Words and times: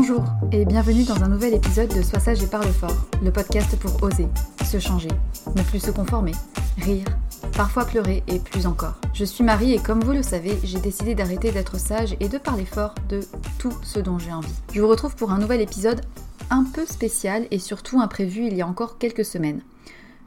Bonjour 0.00 0.22
et 0.52 0.64
bienvenue 0.64 1.02
dans 1.02 1.24
un 1.24 1.28
nouvel 1.28 1.54
épisode 1.54 1.92
de 1.92 2.02
Sois 2.02 2.20
sage 2.20 2.40
et 2.40 2.46
parle 2.46 2.68
fort, 2.68 3.08
le 3.20 3.32
podcast 3.32 3.76
pour 3.80 4.00
oser, 4.04 4.28
se 4.64 4.78
changer, 4.78 5.08
ne 5.56 5.62
plus 5.64 5.80
se 5.80 5.90
conformer, 5.90 6.30
rire, 6.76 7.04
parfois 7.56 7.84
pleurer 7.84 8.22
et 8.28 8.38
plus 8.38 8.68
encore. 8.68 8.94
Je 9.12 9.24
suis 9.24 9.42
Marie 9.42 9.74
et 9.74 9.80
comme 9.80 9.98
vous 10.04 10.12
le 10.12 10.22
savez, 10.22 10.56
j'ai 10.62 10.78
décidé 10.78 11.16
d'arrêter 11.16 11.50
d'être 11.50 11.80
sage 11.80 12.16
et 12.20 12.28
de 12.28 12.38
parler 12.38 12.64
fort 12.64 12.94
de 13.08 13.22
tout 13.58 13.76
ce 13.82 13.98
dont 13.98 14.20
j'ai 14.20 14.32
envie. 14.32 14.54
Je 14.72 14.80
vous 14.80 14.86
retrouve 14.86 15.16
pour 15.16 15.32
un 15.32 15.38
nouvel 15.40 15.60
épisode 15.60 16.02
un 16.48 16.62
peu 16.62 16.86
spécial 16.86 17.48
et 17.50 17.58
surtout 17.58 18.00
imprévu 18.00 18.46
il 18.46 18.54
y 18.54 18.62
a 18.62 18.68
encore 18.68 18.98
quelques 18.98 19.24
semaines. 19.24 19.62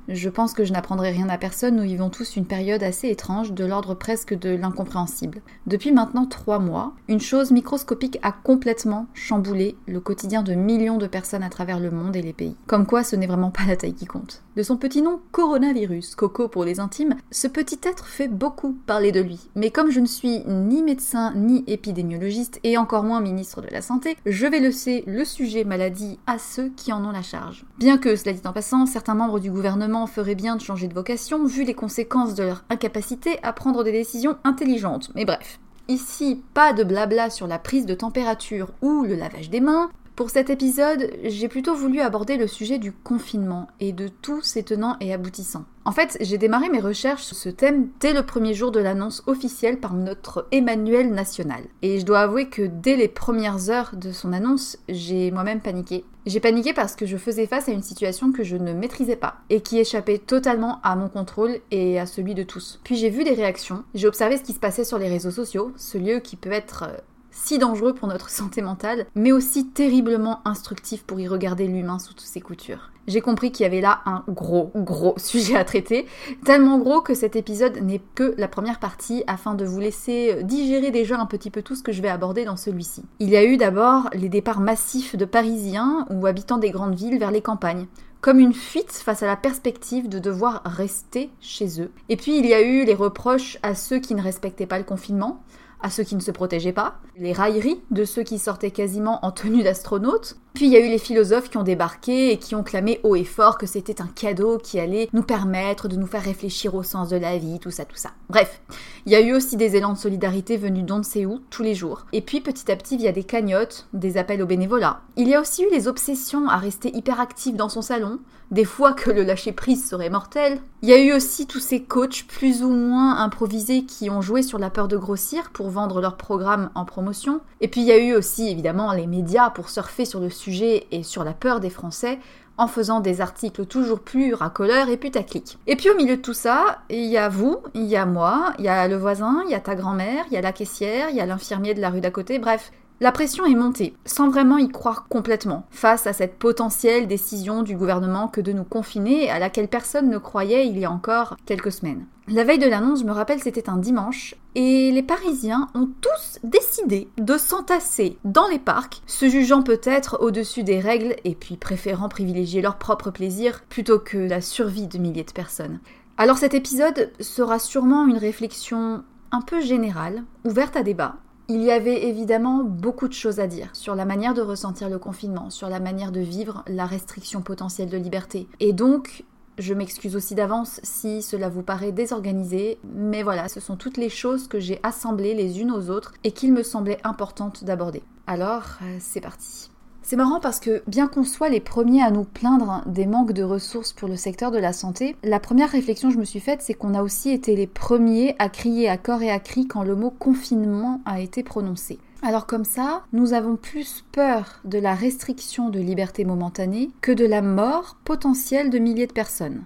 Je 0.07 0.29
pense 0.29 0.53
que 0.53 0.63
je 0.66 0.73
n'apprendrai 0.73 1.12
rien 1.12 1.29
à 1.29 1.38
personne, 1.38 1.75
nous 1.75 1.84
vivons 1.84 2.09
tous 2.09 2.35
une 2.35 2.45
période 2.45 2.84
assez 2.84 3.09
étrange, 3.09 3.53
de 3.53 3.66
l'ordre 3.66 3.94
presque 3.94 4.34
de 4.34 4.50
l'incompréhensible. 4.50 5.41
Depuis 5.67 5.91
maintenant 5.91 6.25
trois 6.25 6.59
mois, 6.59 6.94
une 7.07 7.22
chose 7.22 7.51
microscopique 7.51 8.19
a 8.23 8.31
complètement 8.31 9.07
chamboulé 9.13 9.75
le 9.88 10.00
quotidien 10.00 10.44
de 10.44 10.53
millions 10.53 10.97
de 10.97 11.07
personnes 11.07 11.44
à 11.44 11.50
travers 11.50 11.79
le 11.79 11.91
monde 11.91 12.16
et 12.16 12.22
les 12.22 12.34
pays. 12.34 12.56
Comme 12.67 12.85
quoi 12.85 13.03
ce 13.03 13.16
n'est 13.16 13.28
vraiment 13.28 13.51
pas 13.51 13.66
la 13.67 13.75
taille 13.75 13.94
qui 13.94 14.06
compte. 14.06 14.41
De 14.57 14.63
son 14.63 14.75
petit 14.75 15.01
nom 15.01 15.22
coronavirus, 15.31 16.16
Coco 16.16 16.50
pour 16.50 16.66
les 16.66 16.81
intimes, 16.81 17.16
ce 17.31 17.47
petit 17.47 17.79
être 17.84 18.06
fait 18.06 18.28
beaucoup 18.28 18.73
parler 18.85 19.13
de 19.13 19.22
lui. 19.22 19.39
Mais 19.56 19.72
comme 19.72 19.91
je 19.91 20.01
ne 20.01 20.06
suis 20.06 20.44
ni 20.45 20.84
médecin 20.84 21.31
ni 21.38 21.63
épidémiologiste 21.67 22.59
et 22.66 22.78
encore 22.78 23.03
moins 23.03 23.22
ministre 23.22 23.61
de 23.61 23.69
la 23.72 23.81
Santé, 23.81 24.17
je 24.25 24.47
vais 24.47 24.59
laisser 24.59 25.05
le 25.08 25.23
sujet 25.23 25.64
maladie 25.64 26.20
à 26.28 26.37
ceux 26.37 26.67
qui 26.75 26.91
en 26.91 27.05
ont 27.05 27.11
la 27.11 27.22
charge. 27.22 27.66
Bien 27.78 27.97
que, 27.97 28.17
cela 28.17 28.34
dit 28.34 28.41
en 28.46 28.52
passant, 28.52 28.85
certains 28.85 29.16
membres 29.16 29.40
du 29.40 29.49
gouvernement 29.49 30.05
ferait 30.05 30.35
bien 30.35 30.58
de 30.58 30.61
changer 30.61 30.90
de 30.90 30.93
vocation 30.93 31.46
vu 31.46 31.64
les 31.64 31.73
conséquences 31.73 32.35
de 32.35 32.43
leur 32.43 32.66
incapacité 32.70 33.40
à 33.43 33.53
prendre 33.53 33.85
des 33.85 33.93
décisions 33.93 34.35
intelligentes. 34.43 35.11
Mais 35.16 35.23
bref. 35.23 35.61
Ici, 35.87 36.41
pas 36.53 36.73
de 36.73 36.84
blabla 36.84 37.29
sur 37.29 37.47
la 37.47 37.59
prise 37.59 37.85
de 37.85 37.93
température 37.93 38.72
ou 38.81 39.03
le 39.03 39.16
lavage 39.16 39.49
des 39.49 39.61
mains, 39.61 39.90
pour 40.22 40.29
cet 40.29 40.52
épisode, 40.52 41.09
j'ai 41.23 41.47
plutôt 41.47 41.73
voulu 41.73 42.00
aborder 42.00 42.38
le 42.38 42.46
sujet 42.46 42.78
du 42.78 42.91
confinement 42.91 43.66
et 43.79 43.91
de 43.91 44.08
tous 44.08 44.44
ses 44.44 44.62
tenants 44.62 44.96
et 45.00 45.16
aboutissants. 45.16 45.66
En 45.84 45.91
fait, 45.91 46.16
j'ai 46.22 46.38
démarré 46.38 46.70
mes 46.70 46.79
recherches 46.79 47.23
sur 47.23 47.35
ce 47.35 47.50
thème 47.50 47.90
dès 48.00 48.14
le 48.14 48.23
premier 48.23 48.53
jour 48.53 48.70
de 48.70 48.79
l'annonce 48.79 49.23
officielle 49.26 49.79
par 49.79 49.96
notre 49.96 50.47
Emmanuel 50.52 51.12
national. 51.12 51.64
Et 51.82 52.00
je 52.00 52.06
dois 52.06 52.20
avouer 52.20 52.50
que 52.50 52.62
dès 52.62 52.96
les 52.96 53.08
premières 53.08 53.72
heures 53.72 53.96
de 53.96 54.12
son 54.12 54.32
annonce, 54.32 54.78
j'ai 54.90 55.32
moi-même 55.32 55.59
paniqué. 55.59 56.06
J'ai 56.28 56.40
paniqué 56.40 56.72
parce 56.73 56.96
que 56.96 57.08
je 57.08 57.18
faisais 57.18 57.47
face 57.47 57.68
à 57.68 57.72
une 57.72 57.82
situation 57.82 58.32
que 58.32 58.44
je 58.44 58.56
ne 58.56 58.73
maîtrisais 58.73 59.16
pas 59.16 59.38
et 59.50 59.62
qui 59.62 59.79
échappait 59.79 60.20
totalement 60.20 60.79
à 60.84 60.96
mon 60.96 61.09
contrôle 61.09 61.58
et 61.72 62.00
à 62.00 62.06
celui 62.06 62.35
de 62.35 62.44
tous. 62.44 62.79
Puis 62.84 62.96
j'ai 62.96 63.09
vu 63.09 63.23
des 63.23 63.34
réactions, 63.34 63.84
j'ai 63.96 64.08
observé 64.08 64.38
ce 64.38 64.44
qui 64.44 64.53
se 64.53 64.59
passait 64.59 64.84
sur 64.84 65.00
les 65.00 65.09
réseaux 65.09 65.32
sociaux, 65.32 65.72
ce 65.78 65.97
lieu 65.97 66.20
qui 66.20 66.35
peut 66.35 66.52
être 66.52 66.84
euh, 66.88 66.97
si 67.31 67.57
dangereux 67.57 67.93
pour 67.93 68.07
notre 68.07 68.29
santé 68.29 68.61
mentale, 68.61 69.05
mais 69.16 69.31
aussi 69.31 69.67
terriblement 69.67 70.41
instructif 70.45 71.03
pour 71.03 71.19
y 71.19 71.28
regarder 71.28 71.67
l'humain 71.67 71.99
sous 71.99 72.13
toutes 72.13 72.22
ses 72.22 72.41
coutures. 72.41 72.91
J'ai 73.07 73.22
compris 73.22 73.51
qu'il 73.51 73.63
y 73.63 73.67
avait 73.67 73.81
là 73.81 74.01
un 74.05 74.23
gros, 74.28 74.72
gros 74.75 75.16
sujet 75.17 75.55
à 75.55 75.63
traiter, 75.63 76.05
tellement 76.45 76.78
gros 76.78 77.01
que 77.01 77.13
cet 77.13 77.35
épisode 77.35 77.78
n'est 77.81 78.01
que 78.16 78.35
la 78.37 78.47
première 78.47 78.79
partie 78.79 79.23
afin 79.28 79.55
de 79.55 79.66
vous 79.66 79.79
laisser 79.79 80.43
digérer 80.43 80.91
déjà 80.91 81.19
un 81.19 81.25
petit 81.25 81.49
peu 81.49 81.61
tout 81.61 81.75
ce 81.75 81.83
que 81.83 81.91
je 81.91 82.01
vais 82.01 82.09
aborder 82.09 82.45
dans 82.45 82.57
celui-ci. 82.57 83.03
Il 83.19 83.29
y 83.29 83.37
a 83.37 83.43
eu 83.43 83.57
d'abord 83.57 84.09
les 84.13 84.29
départs 84.29 84.59
massifs 84.59 85.16
de 85.16 85.25
Parisiens 85.25 86.05
ou 86.09 86.25
habitants 86.27 86.57
des 86.57 86.69
grandes 86.69 86.95
villes 86.95 87.19
vers 87.19 87.31
les 87.31 87.41
campagnes 87.41 87.87
comme 88.22 88.39
une 88.39 88.53
fuite 88.53 88.91
face 88.91 89.23
à 89.23 89.27
la 89.27 89.35
perspective 89.35 90.07
de 90.07 90.19
devoir 90.19 90.61
rester 90.63 91.31
chez 91.41 91.81
eux. 91.81 91.91
Et 92.07 92.17
puis 92.17 92.37
il 92.37 92.45
y 92.45 92.53
a 92.53 92.61
eu 92.61 92.85
les 92.85 92.93
reproches 92.93 93.57
à 93.63 93.73
ceux 93.73 93.99
qui 93.99 94.13
ne 94.13 94.22
respectaient 94.22 94.67
pas 94.67 94.77
le 94.77 94.84
confinement, 94.84 95.43
à 95.81 95.89
ceux 95.89 96.03
qui 96.03 96.16
ne 96.16 96.22
se 96.22 96.31
protégeaient 96.31 96.73
pas, 96.73 96.99
les 97.17 97.33
railleries 97.33 97.81
de 97.91 98.05
ceux 98.05 98.23
qui 98.23 98.39
sortaient 98.39 98.72
quasiment 98.72 99.23
en 99.25 99.31
tenue 99.31 99.63
d'astronaute. 99.63 100.37
Puis 100.53 100.66
il 100.66 100.72
y 100.72 100.75
a 100.75 100.85
eu 100.85 100.89
les 100.89 100.97
philosophes 100.97 101.49
qui 101.49 101.57
ont 101.57 101.63
débarqué 101.63 102.31
et 102.31 102.37
qui 102.37 102.55
ont 102.55 102.63
clamé 102.63 102.99
haut 103.03 103.16
et 103.16 103.23
fort 103.23 103.57
que 103.57 103.66
c'était 103.66 104.01
un 104.01 104.07
cadeau 104.07 104.57
qui 104.57 104.79
allait 104.79 105.09
nous 105.13 105.23
permettre 105.23 105.87
de 105.87 105.95
nous 105.95 106.07
faire 106.07 106.23
réfléchir 106.23 106.75
au 106.75 106.83
sens 106.83 107.09
de 107.09 107.17
la 107.17 107.37
vie, 107.37 107.59
tout 107.59 107.72
ça, 107.72 107.85
tout 107.85 107.95
ça. 107.95 108.11
Bref, 108.29 108.61
il 109.05 109.11
y 109.11 109.16
a 109.16 109.22
eu 109.22 109.33
aussi 109.33 109.55
des 109.55 109.75
élans 109.75 109.93
de 109.93 109.97
solidarité 109.97 110.57
venus 110.57 110.85
d'on 110.85 110.99
ne 110.99 111.03
sait 111.03 111.25
où, 111.25 111.39
tous 111.49 111.63
les 111.63 111.73
jours. 111.73 112.05
Et 112.11 112.22
puis 112.22 112.41
petit 112.41 112.72
à 112.72 112.75
petit, 112.75 112.95
il 112.95 113.01
y 113.01 113.07
a 113.07 113.13
des 113.13 113.23
cagnottes, 113.23 113.87
des 113.93 114.17
appels 114.17 114.41
au 114.41 114.45
bénévolat. 114.45 115.01
Il 115.16 115.27
y 115.27 115.35
a 115.35 115.41
aussi 115.41 115.63
eu 115.63 115.69
les 115.72 115.87
obsessions 115.87 116.47
à 116.49 116.57
rester 116.57 116.95
hyperactif 116.95 117.55
dans 117.55 117.69
son 117.69 117.81
salon, 117.81 118.19
des 118.51 118.65
fois 118.65 118.93
que 118.93 119.09
le 119.09 119.23
lâcher-prise 119.23 119.89
serait 119.89 120.09
mortel. 120.09 120.59
Il 120.81 120.89
y 120.89 120.93
a 120.93 121.01
eu 121.01 121.13
aussi 121.13 121.47
tous 121.47 121.59
ces 121.59 121.81
coachs 121.81 122.25
plus 122.27 122.63
ou 122.63 122.69
moins 122.69 123.17
improvisés 123.17 123.85
qui 123.85 124.09
ont 124.09 124.21
joué 124.21 124.43
sur 124.43 124.59
la 124.59 124.69
peur 124.69 124.87
de 124.87 124.97
grossir 124.97 125.49
pour 125.51 125.69
vendre 125.69 126.01
leur 126.01 126.17
programme 126.17 126.69
en 126.75 126.85
promotion. 126.85 127.39
Et 127.61 127.69
puis 127.69 127.81
il 127.81 127.87
y 127.87 127.91
a 127.91 127.97
eu 127.97 128.13
aussi 128.13 128.49
évidemment 128.49 128.91
les 128.91 129.07
médias 129.07 129.49
pour 129.49 129.69
surfer 129.69 130.05
sur 130.05 130.19
le 130.19 130.29
sujet 130.29 130.87
et 130.91 131.03
sur 131.03 131.23
la 131.23 131.33
peur 131.33 131.61
des 131.61 131.69
Français 131.69 132.19
en 132.57 132.67
faisant 132.67 132.99
des 132.99 133.21
articles 133.21 133.65
toujours 133.65 134.01
plus 134.01 134.33
racoleurs 134.33 134.89
et 134.89 134.97
putaclic. 134.97 135.57
Et 135.67 135.75
puis 135.75 135.89
au 135.89 135.95
milieu 135.95 136.17
de 136.17 136.21
tout 136.21 136.33
ça, 136.33 136.79
il 136.89 137.05
y 137.05 137.17
a 137.17 137.29
vous, 137.29 137.57
il 137.73 137.85
y 137.85 137.95
a 137.95 138.05
moi, 138.05 138.53
il 138.59 138.65
y 138.65 138.67
a 138.67 138.87
le 138.87 138.97
voisin, 138.97 139.41
il 139.45 139.51
y 139.51 139.55
a 139.55 139.59
ta 139.59 139.73
grand-mère, 139.73 140.25
il 140.29 140.33
y 140.33 140.37
a 140.37 140.41
la 140.41 140.51
caissière, 140.51 141.09
il 141.09 141.15
y 141.15 141.21
a 141.21 141.25
l'infirmier 141.25 141.73
de 141.73 141.81
la 141.81 141.89
rue 141.89 142.01
d'à 142.01 142.11
côté, 142.11 142.37
bref, 142.37 142.71
la 143.01 143.11
pression 143.11 143.47
est 143.47 143.55
montée, 143.55 143.95
sans 144.05 144.29
vraiment 144.29 144.59
y 144.59 144.69
croire 144.69 145.07
complètement, 145.09 145.65
face 145.71 146.05
à 146.05 146.13
cette 146.13 146.37
potentielle 146.37 147.07
décision 147.07 147.63
du 147.63 147.75
gouvernement 147.75 148.27
que 148.27 148.41
de 148.41 148.53
nous 148.53 148.63
confiner 148.63 149.27
à 149.31 149.39
laquelle 149.39 149.67
personne 149.67 150.07
ne 150.07 150.19
croyait 150.19 150.67
il 150.67 150.77
y 150.77 150.85
a 150.85 150.91
encore 150.91 151.35
quelques 151.47 151.71
semaines. 151.71 152.05
La 152.27 152.43
veille 152.43 152.59
de 152.59 152.69
l'annonce, 152.69 152.99
je 152.99 153.05
me 153.05 153.11
rappelle, 153.11 153.41
c'était 153.41 153.71
un 153.71 153.77
dimanche, 153.77 154.35
et 154.53 154.91
les 154.91 155.01
Parisiens 155.01 155.67
ont 155.73 155.89
tous 155.99 156.37
décidé 156.43 157.09
de 157.17 157.37
s'entasser 157.39 158.19
dans 158.23 158.47
les 158.47 158.59
parcs, 158.59 159.01
se 159.07 159.27
jugeant 159.27 159.63
peut-être 159.63 160.19
au-dessus 160.21 160.63
des 160.63 160.79
règles 160.79 161.15
et 161.23 161.33
puis 161.33 161.57
préférant 161.57 162.07
privilégier 162.07 162.61
leur 162.61 162.77
propre 162.77 163.09
plaisir 163.09 163.63
plutôt 163.67 163.97
que 163.97 164.17
la 164.19 164.41
survie 164.41 164.87
de 164.87 164.99
milliers 164.99 165.23
de 165.23 165.31
personnes. 165.31 165.79
Alors 166.17 166.37
cet 166.37 166.53
épisode 166.53 167.11
sera 167.19 167.57
sûrement 167.57 168.05
une 168.05 168.17
réflexion 168.17 169.03
un 169.31 169.41
peu 169.41 169.59
générale, 169.59 170.23
ouverte 170.45 170.75
à 170.75 170.83
débat, 170.83 171.15
il 171.51 171.61
y 171.63 171.71
avait 171.71 172.05
évidemment 172.07 172.63
beaucoup 172.63 173.09
de 173.09 173.13
choses 173.13 173.41
à 173.41 173.47
dire 173.47 173.69
sur 173.73 173.93
la 173.93 174.05
manière 174.05 174.33
de 174.33 174.41
ressentir 174.41 174.89
le 174.89 174.99
confinement, 174.99 175.49
sur 175.49 175.67
la 175.67 175.81
manière 175.81 176.13
de 176.13 176.21
vivre 176.21 176.63
la 176.65 176.85
restriction 176.85 177.41
potentielle 177.41 177.89
de 177.89 177.97
liberté. 177.97 178.47
Et 178.61 178.71
donc, 178.71 179.25
je 179.57 179.73
m'excuse 179.73 180.15
aussi 180.15 180.33
d'avance 180.33 180.79
si 180.83 181.21
cela 181.21 181.49
vous 181.49 181.61
paraît 181.61 181.91
désorganisé, 181.91 182.79
mais 182.95 183.21
voilà, 183.21 183.49
ce 183.49 183.59
sont 183.59 183.75
toutes 183.75 183.97
les 183.97 184.07
choses 184.07 184.47
que 184.47 184.61
j'ai 184.61 184.79
assemblées 184.81 185.33
les 185.33 185.59
unes 185.59 185.71
aux 185.71 185.89
autres 185.89 186.13
et 186.23 186.31
qu'il 186.31 186.53
me 186.53 186.63
semblait 186.63 186.99
importante 187.03 187.65
d'aborder. 187.65 188.01
Alors, 188.27 188.77
euh, 188.83 188.97
c'est 189.01 189.19
parti. 189.19 189.71
C'est 190.11 190.17
marrant 190.17 190.41
parce 190.41 190.59
que 190.59 190.84
bien 190.87 191.08
qu'on 191.08 191.23
soit 191.23 191.47
les 191.47 191.61
premiers 191.61 192.03
à 192.03 192.11
nous 192.11 192.25
plaindre 192.25 192.84
des 192.85 193.05
manques 193.05 193.31
de 193.31 193.43
ressources 193.43 193.93
pour 193.93 194.09
le 194.09 194.17
secteur 194.17 194.52
de 194.52 194.58
la 194.58 194.73
santé, 194.73 195.16
la 195.23 195.40
première 195.40 195.69
réflexion 195.69 196.09
que 196.09 196.16
je 196.16 196.19
me 196.19 196.25
suis 196.25 196.41
faite, 196.41 196.61
c'est 196.61 196.73
qu'on 196.73 196.96
a 196.96 197.02
aussi 197.02 197.29
été 197.29 197.55
les 197.55 197.66
premiers 197.66 198.35
à 198.37 198.49
crier 198.49 198.90
à 198.90 198.97
corps 198.97 199.22
et 199.22 199.31
à 199.31 199.40
cri 199.40 199.67
quand 199.67 199.84
le 199.84 199.96
mot 199.96 200.09
confinement 200.09 200.99
a 201.05 201.22
été 201.22 201.43
prononcé. 201.43 201.97
Alors 202.22 202.46
comme 202.46 202.66
ça, 202.66 203.03
nous 203.13 203.31
avons 203.31 203.55
plus 203.55 204.03
peur 204.11 204.59
de 204.66 204.79
la 204.79 204.96
restriction 204.96 205.69
de 205.69 205.79
liberté 205.79 206.25
momentanée 206.25 206.91
que 206.99 207.13
de 207.13 207.25
la 207.25 207.41
mort 207.41 207.96
potentielle 208.03 208.69
de 208.69 208.79
milliers 208.79 209.08
de 209.08 209.13
personnes. 209.13 209.63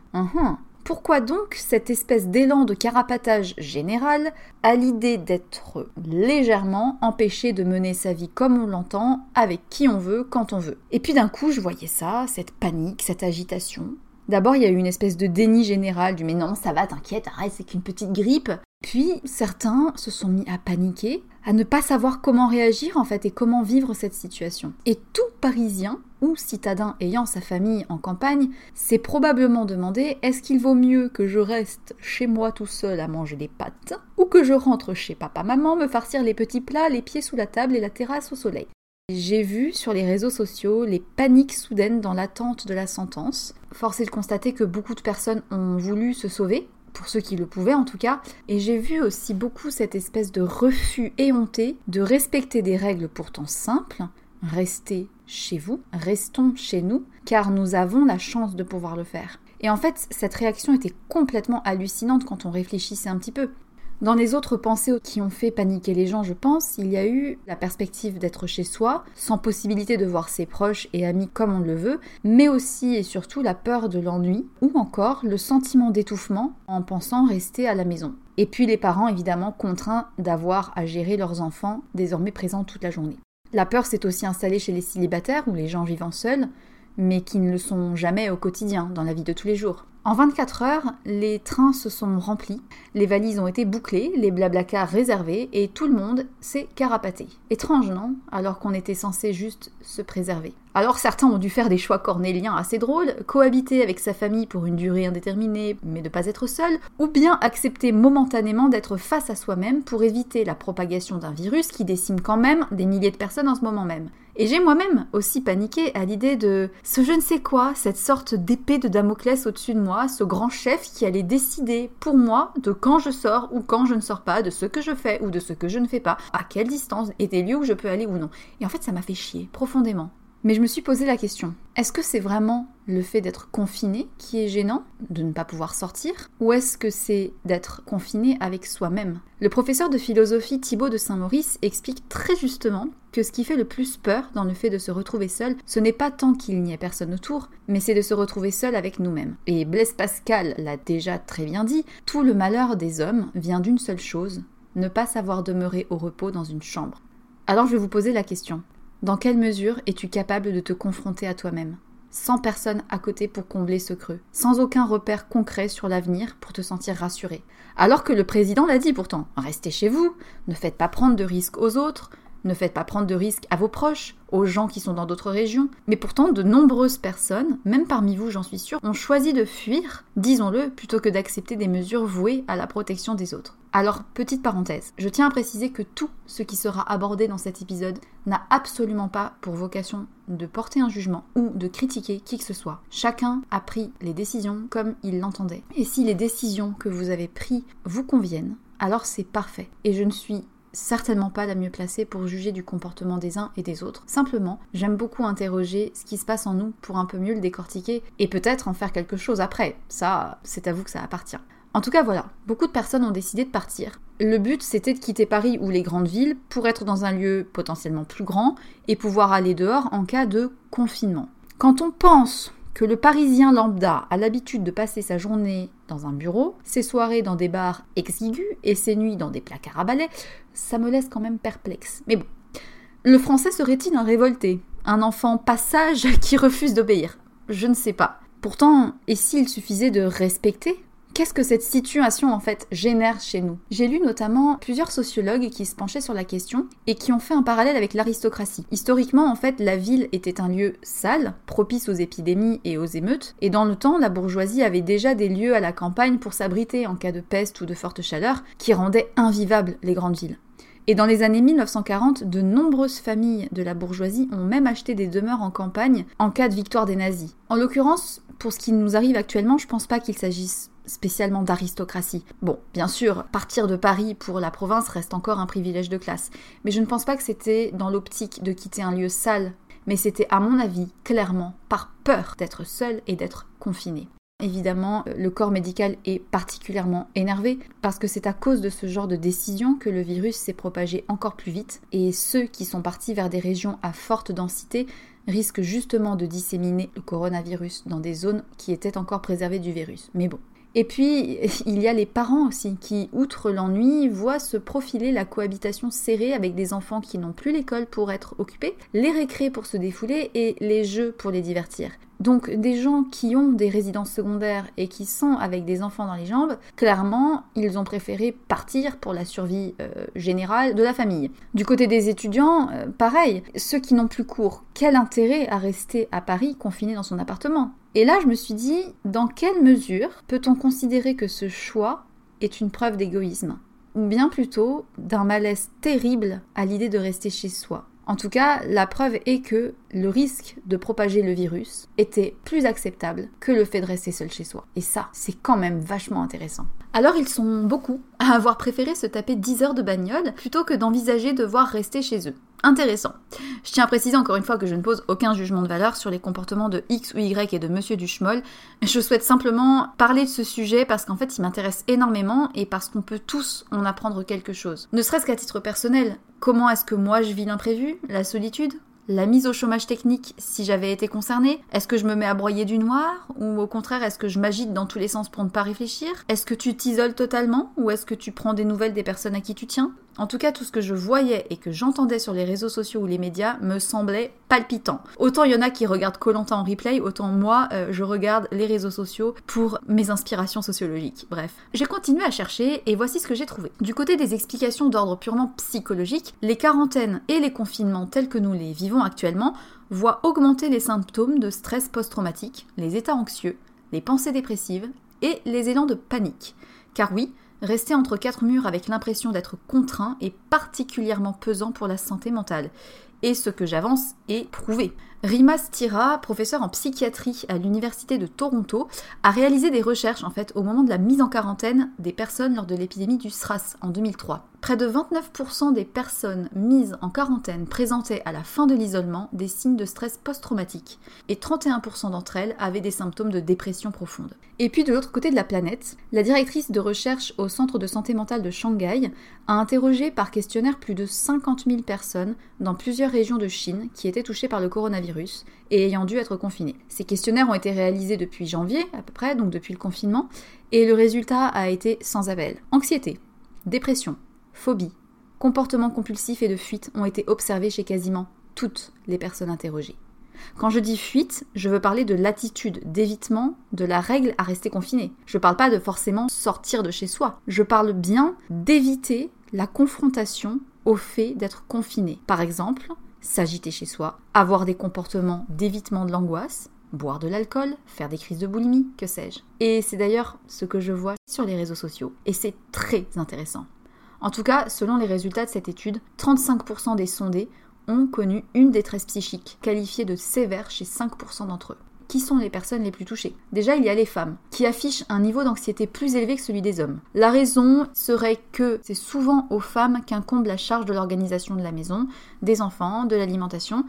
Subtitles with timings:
[0.85, 7.95] Pourquoi donc cette espèce d'élan de carapatage général à l'idée d'être légèrement empêché de mener
[7.95, 10.77] sa vie comme on l'entend, avec qui on veut, quand on veut?
[10.91, 13.95] Et puis d'un coup, je voyais ça, cette panique, cette agitation.
[14.29, 16.85] D'abord, il y a eu une espèce de déni général du mais non, ça va,
[16.85, 18.51] t'inquiète, arrête, c'est qu'une petite grippe.
[18.83, 23.25] Puis certains se sont mis à paniquer, à ne pas savoir comment réagir en fait
[23.25, 24.71] et comment vivre cette situation.
[24.85, 30.59] Et tout Parisien ou citadin ayant sa famille en campagne s'est probablement demandé est-ce qu'il
[30.59, 34.43] vaut mieux que je reste chez moi tout seul à manger des pâtes ou que
[34.43, 37.81] je rentre chez papa-maman me farcir les petits plats, les pieds sous la table et
[37.81, 38.67] la terrasse au soleil.
[39.09, 43.53] J'ai vu sur les réseaux sociaux les paniques soudaines dans l'attente de la sentence.
[43.71, 47.35] Force est de constater que beaucoup de personnes ont voulu se sauver, pour ceux qui
[47.35, 51.77] le pouvaient en tout cas, et j'ai vu aussi beaucoup cette espèce de refus éhonté
[51.87, 54.01] de respecter des règles pourtant simples,
[54.41, 59.39] rester chez vous, restons chez nous, car nous avons la chance de pouvoir le faire.
[59.61, 63.49] Et en fait, cette réaction était complètement hallucinante quand on réfléchissait un petit peu.
[64.01, 67.07] Dans les autres pensées qui ont fait paniquer les gens, je pense, il y a
[67.07, 71.53] eu la perspective d'être chez soi, sans possibilité de voir ses proches et amis comme
[71.53, 75.91] on le veut, mais aussi et surtout la peur de l'ennui, ou encore le sentiment
[75.91, 78.15] d'étouffement en pensant rester à la maison.
[78.35, 82.91] Et puis les parents évidemment contraints d'avoir à gérer leurs enfants désormais présents toute la
[82.91, 83.17] journée.
[83.55, 86.49] La peur s'est aussi installée chez les célibataires ou les gens vivant seuls,
[86.97, 89.85] mais qui ne le sont jamais au quotidien, dans la vie de tous les jours.
[90.07, 92.61] En 24 heures, les trains se sont remplis,
[92.93, 97.27] les valises ont été bouclées, les blablacars réservés et tout le monde s'est carapaté.
[97.49, 98.13] Étrange, non?
[98.31, 100.53] Alors qu'on était censé juste se préserver.
[100.75, 104.67] Alors certains ont dû faire des choix cornéliens assez drôles, cohabiter avec sa famille pour
[104.67, 109.35] une durée indéterminée mais ne pas être seul, ou bien accepter momentanément d'être face à
[109.35, 113.49] soi-même pour éviter la propagation d'un virus qui décime quand même des milliers de personnes
[113.49, 114.11] en ce moment même.
[114.37, 118.35] Et j'ai moi-même aussi paniqué à l'idée de ce je ne sais quoi, cette sorte
[118.35, 122.73] d'épée de Damoclès au-dessus de moi, ce grand chef qui allait décider pour moi de
[122.73, 125.29] quand je sors ou quand je ne sors pas, de ce que je fais ou
[125.29, 127.73] de ce que je ne fais pas, à quelle distance et des lieux où je
[127.73, 128.29] peux aller ou non.
[128.59, 130.09] Et en fait, ça m'a fait chier profondément.
[130.45, 134.07] Mais je me suis posé la question, est-ce que c'est vraiment le fait d'être confiné
[134.19, 138.67] qui est gênant, de ne pas pouvoir sortir, ou est-ce que c'est d'être confiné avec
[138.67, 139.21] soi-même?
[139.39, 143.65] Le professeur de philosophie Thibaut de Saint-Maurice explique très justement que ce qui fait le
[143.65, 146.73] plus peur dans le fait de se retrouver seul, ce n'est pas tant qu'il n'y
[146.73, 149.37] ait personne autour, mais c'est de se retrouver seul avec nous-mêmes.
[149.47, 153.79] Et Blaise Pascal l'a déjà très bien dit, tout le malheur des hommes vient d'une
[153.79, 154.43] seule chose,
[154.75, 157.01] ne pas savoir demeurer au repos dans une chambre.
[157.47, 158.61] Alors je vais vous poser la question.
[159.03, 161.77] Dans quelle mesure es-tu capable de te confronter à toi-même?
[162.11, 166.53] Sans personne à côté pour combler ce creux, sans aucun repère concret sur l'avenir pour
[166.53, 167.43] te sentir rassuré.
[167.75, 170.15] Alors que le président l'a dit pourtant, restez chez vous,
[170.47, 172.09] ne faites pas prendre de risques aux autres,
[172.45, 175.31] ne faites pas prendre de risques à vos proches, aux gens qui sont dans d'autres
[175.31, 175.69] régions.
[175.87, 180.05] Mais pourtant, de nombreuses personnes, même parmi vous j'en suis sûre, ont choisi de fuir,
[180.15, 183.57] disons-le, plutôt que d'accepter des mesures vouées à la protection des autres.
[183.73, 187.61] Alors, petite parenthèse, je tiens à préciser que tout ce qui sera abordé dans cet
[187.61, 192.45] épisode n'a absolument pas pour vocation de porter un jugement ou de critiquer qui que
[192.45, 192.81] ce soit.
[192.89, 195.63] Chacun a pris les décisions comme il l'entendait.
[195.75, 199.69] Et si les décisions que vous avez prises vous conviennent, alors c'est parfait.
[199.83, 203.51] Et je ne suis certainement pas la mieux placée pour juger du comportement des uns
[203.57, 204.03] et des autres.
[204.05, 207.39] Simplement, j'aime beaucoup interroger ce qui se passe en nous pour un peu mieux le
[207.39, 209.77] décortiquer et peut-être en faire quelque chose après.
[209.89, 211.37] Ça, c'est à vous que ça appartient.
[211.73, 213.99] En tout cas, voilà, beaucoup de personnes ont décidé de partir.
[214.21, 217.45] Le but, c'était de quitter Paris ou les grandes villes pour être dans un lieu
[217.51, 218.55] potentiellement plus grand
[218.87, 221.27] et pouvoir aller dehors en cas de confinement.
[221.57, 226.11] Quand on pense que le Parisien lambda a l'habitude de passer sa journée dans un
[226.11, 230.09] bureau, ses soirées dans des bars exigus et ses nuits dans des placards à balais,
[230.53, 232.03] ça me laisse quand même perplexe.
[232.05, 232.25] Mais bon,
[233.03, 234.59] le français serait-il un révolté?
[234.83, 237.17] Un enfant passage qui refuse d'obéir?
[237.47, 238.19] Je ne sais pas.
[238.41, 240.83] Pourtant, et s'il suffisait de respecter
[241.15, 243.57] Qu'est-ce que cette situation en fait génère chez nous?
[243.71, 247.33] J'ai lu notamment plusieurs sociologues qui se penchaient sur la question et qui ont fait
[247.33, 248.65] un parallèle avec l'aristocratie.
[248.71, 253.33] Historiquement en fait la ville était un lieu sale, propice aux épidémies et aux émeutes,
[253.39, 256.85] et dans le temps la bourgeoisie avait déjà des lieux à la campagne pour s'abriter
[256.85, 260.37] en cas de peste ou de forte chaleur qui rendaient invivables les grandes villes.
[260.87, 265.07] Et dans les années 1940, de nombreuses familles de la bourgeoisie ont même acheté des
[265.07, 267.35] demeures en campagne en cas de victoire des nazis.
[267.49, 272.23] En l'occurrence, pour ce qui nous arrive actuellement, je pense pas qu'il s'agisse spécialement d'aristocratie.
[272.43, 276.29] Bon, bien sûr, partir de Paris pour la province reste encore un privilège de classe,
[276.63, 279.53] mais je ne pense pas que c'était dans l'optique de quitter un lieu sale,
[279.87, 284.07] mais c'était à mon avis clairement par peur d'être seul et d'être confiné.
[284.43, 289.07] Évidemment, le corps médical est particulièrement énervé parce que c'est à cause de ce genre
[289.07, 293.13] de décision que le virus s'est propagé encore plus vite et ceux qui sont partis
[293.13, 294.87] vers des régions à forte densité
[295.25, 300.11] risquent justement de disséminer le coronavirus dans des zones qui étaient encore préservées du virus.
[300.13, 300.39] Mais bon,
[300.75, 305.25] et puis, il y a les parents aussi qui, outre l'ennui, voient se profiler la
[305.25, 309.65] cohabitation serrée avec des enfants qui n'ont plus l'école pour être occupés, les récrés pour
[309.65, 311.91] se défouler et les jeux pour les divertir.
[312.21, 316.15] Donc des gens qui ont des résidences secondaires et qui sont avec des enfants dans
[316.15, 321.31] les jambes, clairement, ils ont préféré partir pour la survie euh, générale de la famille.
[321.53, 326.07] Du côté des étudiants, euh, pareil, ceux qui n'ont plus cours, quel intérêt à rester
[326.11, 327.73] à Paris confiné dans son appartement?
[327.95, 332.03] Et là, je me suis dit, dans quelle mesure peut-on considérer que ce choix
[332.41, 333.57] est une preuve d'égoïsme?
[333.95, 337.87] Ou bien plutôt d'un malaise terrible à l'idée de rester chez soi?
[338.07, 342.65] En tout cas, la preuve est que le risque de propager le virus était plus
[342.65, 344.65] acceptable que le fait de rester seul chez soi.
[344.75, 346.67] Et ça, c'est quand même vachement intéressant.
[346.95, 350.73] Alors ils sont beaucoup à avoir préféré se taper 10 heures de bagnole plutôt que
[350.73, 353.11] d'envisager de devoir rester chez eux intéressant.
[353.65, 355.97] Je tiens à préciser encore une fois que je ne pose aucun jugement de valeur
[355.97, 358.41] sur les comportements de X ou Y et de Monsieur Duchemol.
[358.81, 362.87] Je souhaite simplement parler de ce sujet parce qu'en fait il m'intéresse énormément et parce
[362.87, 364.87] qu'on peut tous en apprendre quelque chose.
[364.93, 368.73] Ne serait-ce qu'à titre personnel, comment est-ce que moi je vis l'imprévu, la solitude?
[369.07, 372.33] La mise au chômage technique si j'avais été concernée Est-ce que je me mets à
[372.33, 375.43] broyer du noir Ou au contraire, est-ce que je m'agite dans tous les sens pour
[375.43, 376.09] ne pas réfléchir?
[376.27, 379.41] Est-ce que tu t'isoles totalement Ou est-ce que tu prends des nouvelles des personnes à
[379.41, 379.91] qui tu tiens?
[380.17, 383.01] En tout cas, tout ce que je voyais et que j'entendais sur les réseaux sociaux
[383.01, 385.01] ou les médias me semblait palpitant.
[385.17, 388.47] Autant il y en a qui regardent Colanta en replay, autant moi, euh, je regarde
[388.51, 391.27] les réseaux sociaux pour mes inspirations sociologiques.
[391.29, 393.71] Bref, j'ai continué à chercher et voici ce que j'ai trouvé.
[393.81, 398.53] Du côté des explications d'ordre purement psychologique, les quarantaines et les confinements tels que nous
[398.53, 399.53] les vivons actuellement
[399.89, 403.57] voient augmenter les symptômes de stress post-traumatique, les états anxieux,
[403.91, 404.89] les pensées dépressives
[405.21, 406.55] et les élans de panique.
[406.93, 407.33] Car oui,
[407.65, 412.69] Rester entre quatre murs avec l'impression d'être contraint est particulièrement pesant pour la santé mentale.
[413.23, 414.93] Et ce que j'avance est prouvé.
[415.25, 418.87] Rima Stira, professeur en psychiatrie à l'université de Toronto,
[419.23, 422.53] a réalisé des recherches en fait au moment de la mise en quarantaine des personnes
[422.53, 424.45] lors de l'épidémie du SRAS en 2003.
[424.61, 429.47] Près de 29% des personnes mises en quarantaine présentaient à la fin de l'isolement des
[429.47, 434.33] signes de stress post-traumatique et 31% d'entre elles avaient des symptômes de dépression profonde.
[434.57, 437.87] Et puis de l'autre côté de la planète, la directrice de recherche au Centre de
[437.87, 439.11] santé mentale de Shanghai
[439.47, 444.07] a interrogé par questionnaire plus de 50 000 personnes dans plusieurs régions de Chine qui
[444.07, 445.14] étaient touchées par le coronavirus
[445.71, 446.75] et ayant dû être confinées.
[446.87, 450.29] Ces questionnaires ont été réalisés depuis janvier à peu près, donc depuis le confinement,
[450.71, 452.57] et le résultat a été sans appel.
[452.71, 453.19] Anxiété,
[453.65, 454.15] dépression,
[454.53, 454.93] phobie,
[455.39, 459.95] comportements compulsifs et de fuite ont été observés chez quasiment toutes les personnes interrogées.
[460.57, 464.69] Quand je dis fuite, je veux parler de l'attitude d'évitement de la règle à rester
[464.69, 465.11] confiné.
[465.25, 467.39] Je parle pas de forcément sortir de chez soi.
[467.47, 472.19] Je parle bien d'éviter la confrontation au fait d'être confiné.
[472.27, 472.87] Par exemple,
[473.25, 478.39] s'agiter chez soi, avoir des comportements d'évitement de l'angoisse, boire de l'alcool, faire des crises
[478.39, 479.39] de boulimie, que sais-je.
[479.59, 482.13] Et c'est d'ailleurs ce que je vois sur les réseaux sociaux.
[482.25, 483.65] Et c'est très intéressant.
[484.21, 487.49] En tout cas, selon les résultats de cette étude, 35% des sondés
[487.87, 491.77] ont connu une détresse psychique, qualifiée de sévère chez 5% d'entre eux.
[492.07, 495.03] Qui sont les personnes les plus touchées Déjà, il y a les femmes, qui affichent
[495.09, 496.99] un niveau d'anxiété plus élevé que celui des hommes.
[497.13, 501.71] La raison serait que c'est souvent aux femmes qu'incombe la charge de l'organisation de la
[501.71, 502.07] maison,
[502.41, 503.85] des enfants, de l'alimentation,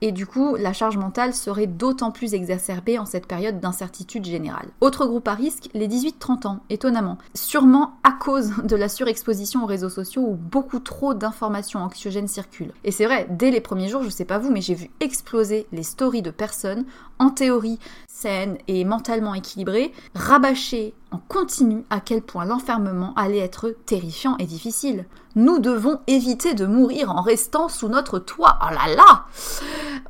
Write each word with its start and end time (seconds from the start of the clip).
et 0.00 0.12
du 0.12 0.26
coup, 0.26 0.56
la 0.56 0.72
charge 0.72 0.96
mentale 0.96 1.34
serait 1.34 1.66
d'autant 1.66 2.10
plus 2.10 2.34
exacerbée 2.34 2.98
en 2.98 3.06
cette 3.06 3.26
période 3.26 3.60
d'incertitude 3.60 4.24
générale. 4.24 4.68
Autre 4.80 5.06
groupe 5.06 5.26
à 5.26 5.34
risque, 5.34 5.68
les 5.74 5.88
18-30 5.88 6.46
ans, 6.46 6.60
étonnamment. 6.70 7.18
Sûrement 7.34 7.98
à 8.04 8.12
cause 8.12 8.52
de 8.64 8.76
la 8.76 8.88
surexposition 8.88 9.64
aux 9.64 9.66
réseaux 9.66 9.88
sociaux 9.88 10.22
où 10.22 10.34
beaucoup 10.34 10.78
trop 10.78 11.14
d'informations 11.14 11.80
anxiogènes 11.80 12.28
circulent. 12.28 12.72
Et 12.84 12.92
c'est 12.92 13.06
vrai, 13.06 13.26
dès 13.30 13.50
les 13.50 13.60
premiers 13.60 13.88
jours, 13.88 14.02
je 14.02 14.10
sais 14.10 14.24
pas 14.24 14.38
vous, 14.38 14.50
mais 14.50 14.60
j'ai 14.60 14.74
vu 14.74 14.90
exploser 15.00 15.66
les 15.72 15.82
stories 15.82 16.22
de 16.22 16.30
personnes, 16.30 16.84
en 17.18 17.30
théorie 17.30 17.80
saines 18.06 18.58
et 18.68 18.84
mentalement 18.84 19.34
équilibrées, 19.34 19.92
rabâcher 20.14 20.94
en 21.10 21.18
continu 21.18 21.84
à 21.90 22.00
quel 22.00 22.22
point 22.22 22.44
l'enfermement 22.44 23.14
allait 23.14 23.38
être 23.38 23.74
terrifiant 23.86 24.36
et 24.38 24.46
difficile. 24.46 25.06
Nous 25.38 25.60
devons 25.60 26.00
éviter 26.08 26.54
de 26.54 26.66
mourir 26.66 27.12
en 27.12 27.22
restant 27.22 27.68
sous 27.68 27.88
notre 27.88 28.18
toit. 28.18 28.58
Oh 28.60 28.74
là 28.74 28.92
là 28.96 29.26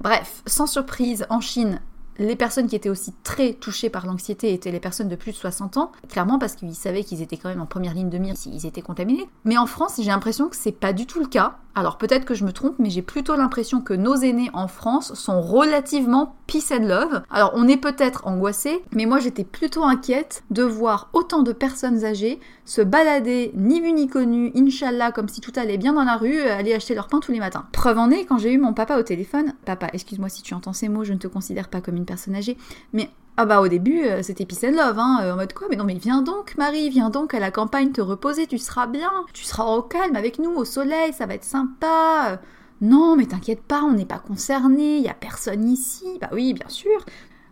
Bref, 0.00 0.42
sans 0.47 0.66
surprise, 0.66 1.26
en 1.28 1.42
Chine, 1.42 1.82
les 2.19 2.37
personnes 2.37 2.67
qui 2.67 2.77
étaient 2.77 2.89
aussi 2.89 3.13
très 3.23 3.53
touchées 3.53 3.91
par 3.91 4.07
l'anxiété 4.07 4.53
étaient 4.53 4.71
les 4.71 4.81
personnes 4.81 5.09
de 5.09 5.17
plus 5.17 5.33
de 5.33 5.37
60 5.37 5.77
ans, 5.77 5.93
clairement 6.09 6.39
parce 6.39 6.55
qu'ils 6.55 6.75
savaient 6.75 7.05
qu'ils 7.05 7.23
étaient 7.23 7.37
quand 7.37 7.49
même 7.49 7.61
en 7.61 7.67
première 7.67 7.95
ligne 7.95 8.11
de 8.11 8.19
mire 8.19 8.37
s'ils 8.37 8.67
étaient 8.67 8.83
contaminés. 8.83 9.29
Mais 9.45 9.59
en 9.59 9.67
France, 9.67 9.95
j'ai 9.99 10.11
l'impression 10.11 10.49
que 10.49 10.57
c'est 10.57 10.73
pas 10.73 10.93
du 10.93 11.07
tout 11.07 11.21
le 11.21 11.27
cas. 11.27 11.59
Alors 11.75 11.97
peut-être 11.97 12.25
que 12.25 12.35
je 12.35 12.45
me 12.45 12.53
trompe, 12.53 12.75
mais 12.81 12.91
j'ai 12.91 13.03
plutôt 13.03 13.37
l'impression 13.37 13.81
que 13.81 13.95
nos 13.95 14.17
aînés 14.17 14.51
en 14.53 14.67
France 14.67 15.15
sont 15.15 15.41
relativement 15.41 16.35
peace 16.49 16.73
and 16.73 16.87
love. 16.87 17.23
Alors 17.31 17.53
on 17.55 17.69
est 17.69 17.77
peut-être 17.77 18.27
angoissé, 18.27 18.83
mais 18.93 19.07
moi 19.07 19.21
j'étais 19.21 19.45
plutôt 19.45 19.85
inquiète 19.85 20.43
de 20.51 20.65
voir 20.65 21.09
autant 21.13 21.43
de 21.43 21.53
personnes 21.53 22.05
âgées 22.05 22.41
se 22.65 22.83
balader 22.83 23.53
ni 23.55 23.81
vu 23.81 23.93
ni 23.93 24.09
connu, 24.09 24.53
inshallah, 24.57 25.13
comme 25.13 25.29
si 25.29 25.41
tout 25.41 25.53
allait 25.55 25.79
bien 25.79 25.93
dans 25.93 26.05
la 26.05 26.17
rue, 26.17 26.41
aller 26.41 26.75
acheter 26.75 26.95
leur 26.95 27.07
pain 27.07 27.21
tous 27.21 27.33
les 27.33 27.39
matins. 27.39 27.67
Preuve 27.73 27.99
en 27.99 28.11
est, 28.11 28.25
quand 28.25 28.39
j'ai 28.39 28.53
eu 28.53 28.59
mon 28.59 28.75
papa 28.75 28.99
au 28.99 29.03
téléphone, 29.03 29.55
papa, 29.65 29.89
excuse-moi 29.93 30.29
si 30.29 30.43
tu 30.43 30.55
entends 30.55 30.73
ces 30.73 30.89
mots, 30.89 31.05
je 31.05 31.13
ne 31.13 31.19
te 31.19 31.29
considère 31.29 31.69
pas 31.69 31.81
comme 31.81 31.97
une 31.97 32.05
personne 32.09 32.35
âgée, 32.35 32.57
mais 32.93 33.11
ah 33.41 33.47
bah 33.47 33.61
au 33.61 33.69
début, 33.69 34.03
euh, 34.05 34.21
c'était 34.25 34.45
peace 34.45 34.62
love, 34.62 34.99
hein, 34.99 35.21
euh, 35.23 35.33
en 35.33 35.37
mode 35.37 35.53
quoi 35.53 35.69
Mais 35.71 35.77
non 35.77 35.85
mais 35.85 35.95
viens 35.95 36.23
donc 36.23 36.57
Marie, 36.57 36.91
viens 36.91 37.09
donc 37.09 37.35
à 37.35 37.38
la 37.38 37.53
campagne 37.53 37.93
te 37.93 38.00
reposer, 38.00 38.49
tu 38.49 38.59
seras 38.59 38.88
bien, 38.88 39.12
tu 39.33 39.45
seras 39.45 39.65
au 39.65 39.83
calme 39.83 40.17
avec 40.17 40.41
nous, 40.41 40.50
au 40.50 40.65
soleil, 40.65 41.12
ça 41.12 41.27
va 41.27 41.35
être 41.35 41.45
sympa. 41.45 42.41
Non 42.81 43.15
mais 43.15 43.27
t'inquiète 43.27 43.62
pas, 43.62 43.83
on 43.83 43.93
n'est 43.93 44.05
pas 44.05 44.19
concerné, 44.19 44.99
il 44.99 45.09
a 45.09 45.15
personne 45.15 45.69
ici. 45.69 46.19
Bah 46.21 46.31
oui, 46.33 46.53
bien 46.53 46.69
sûr. 46.69 47.05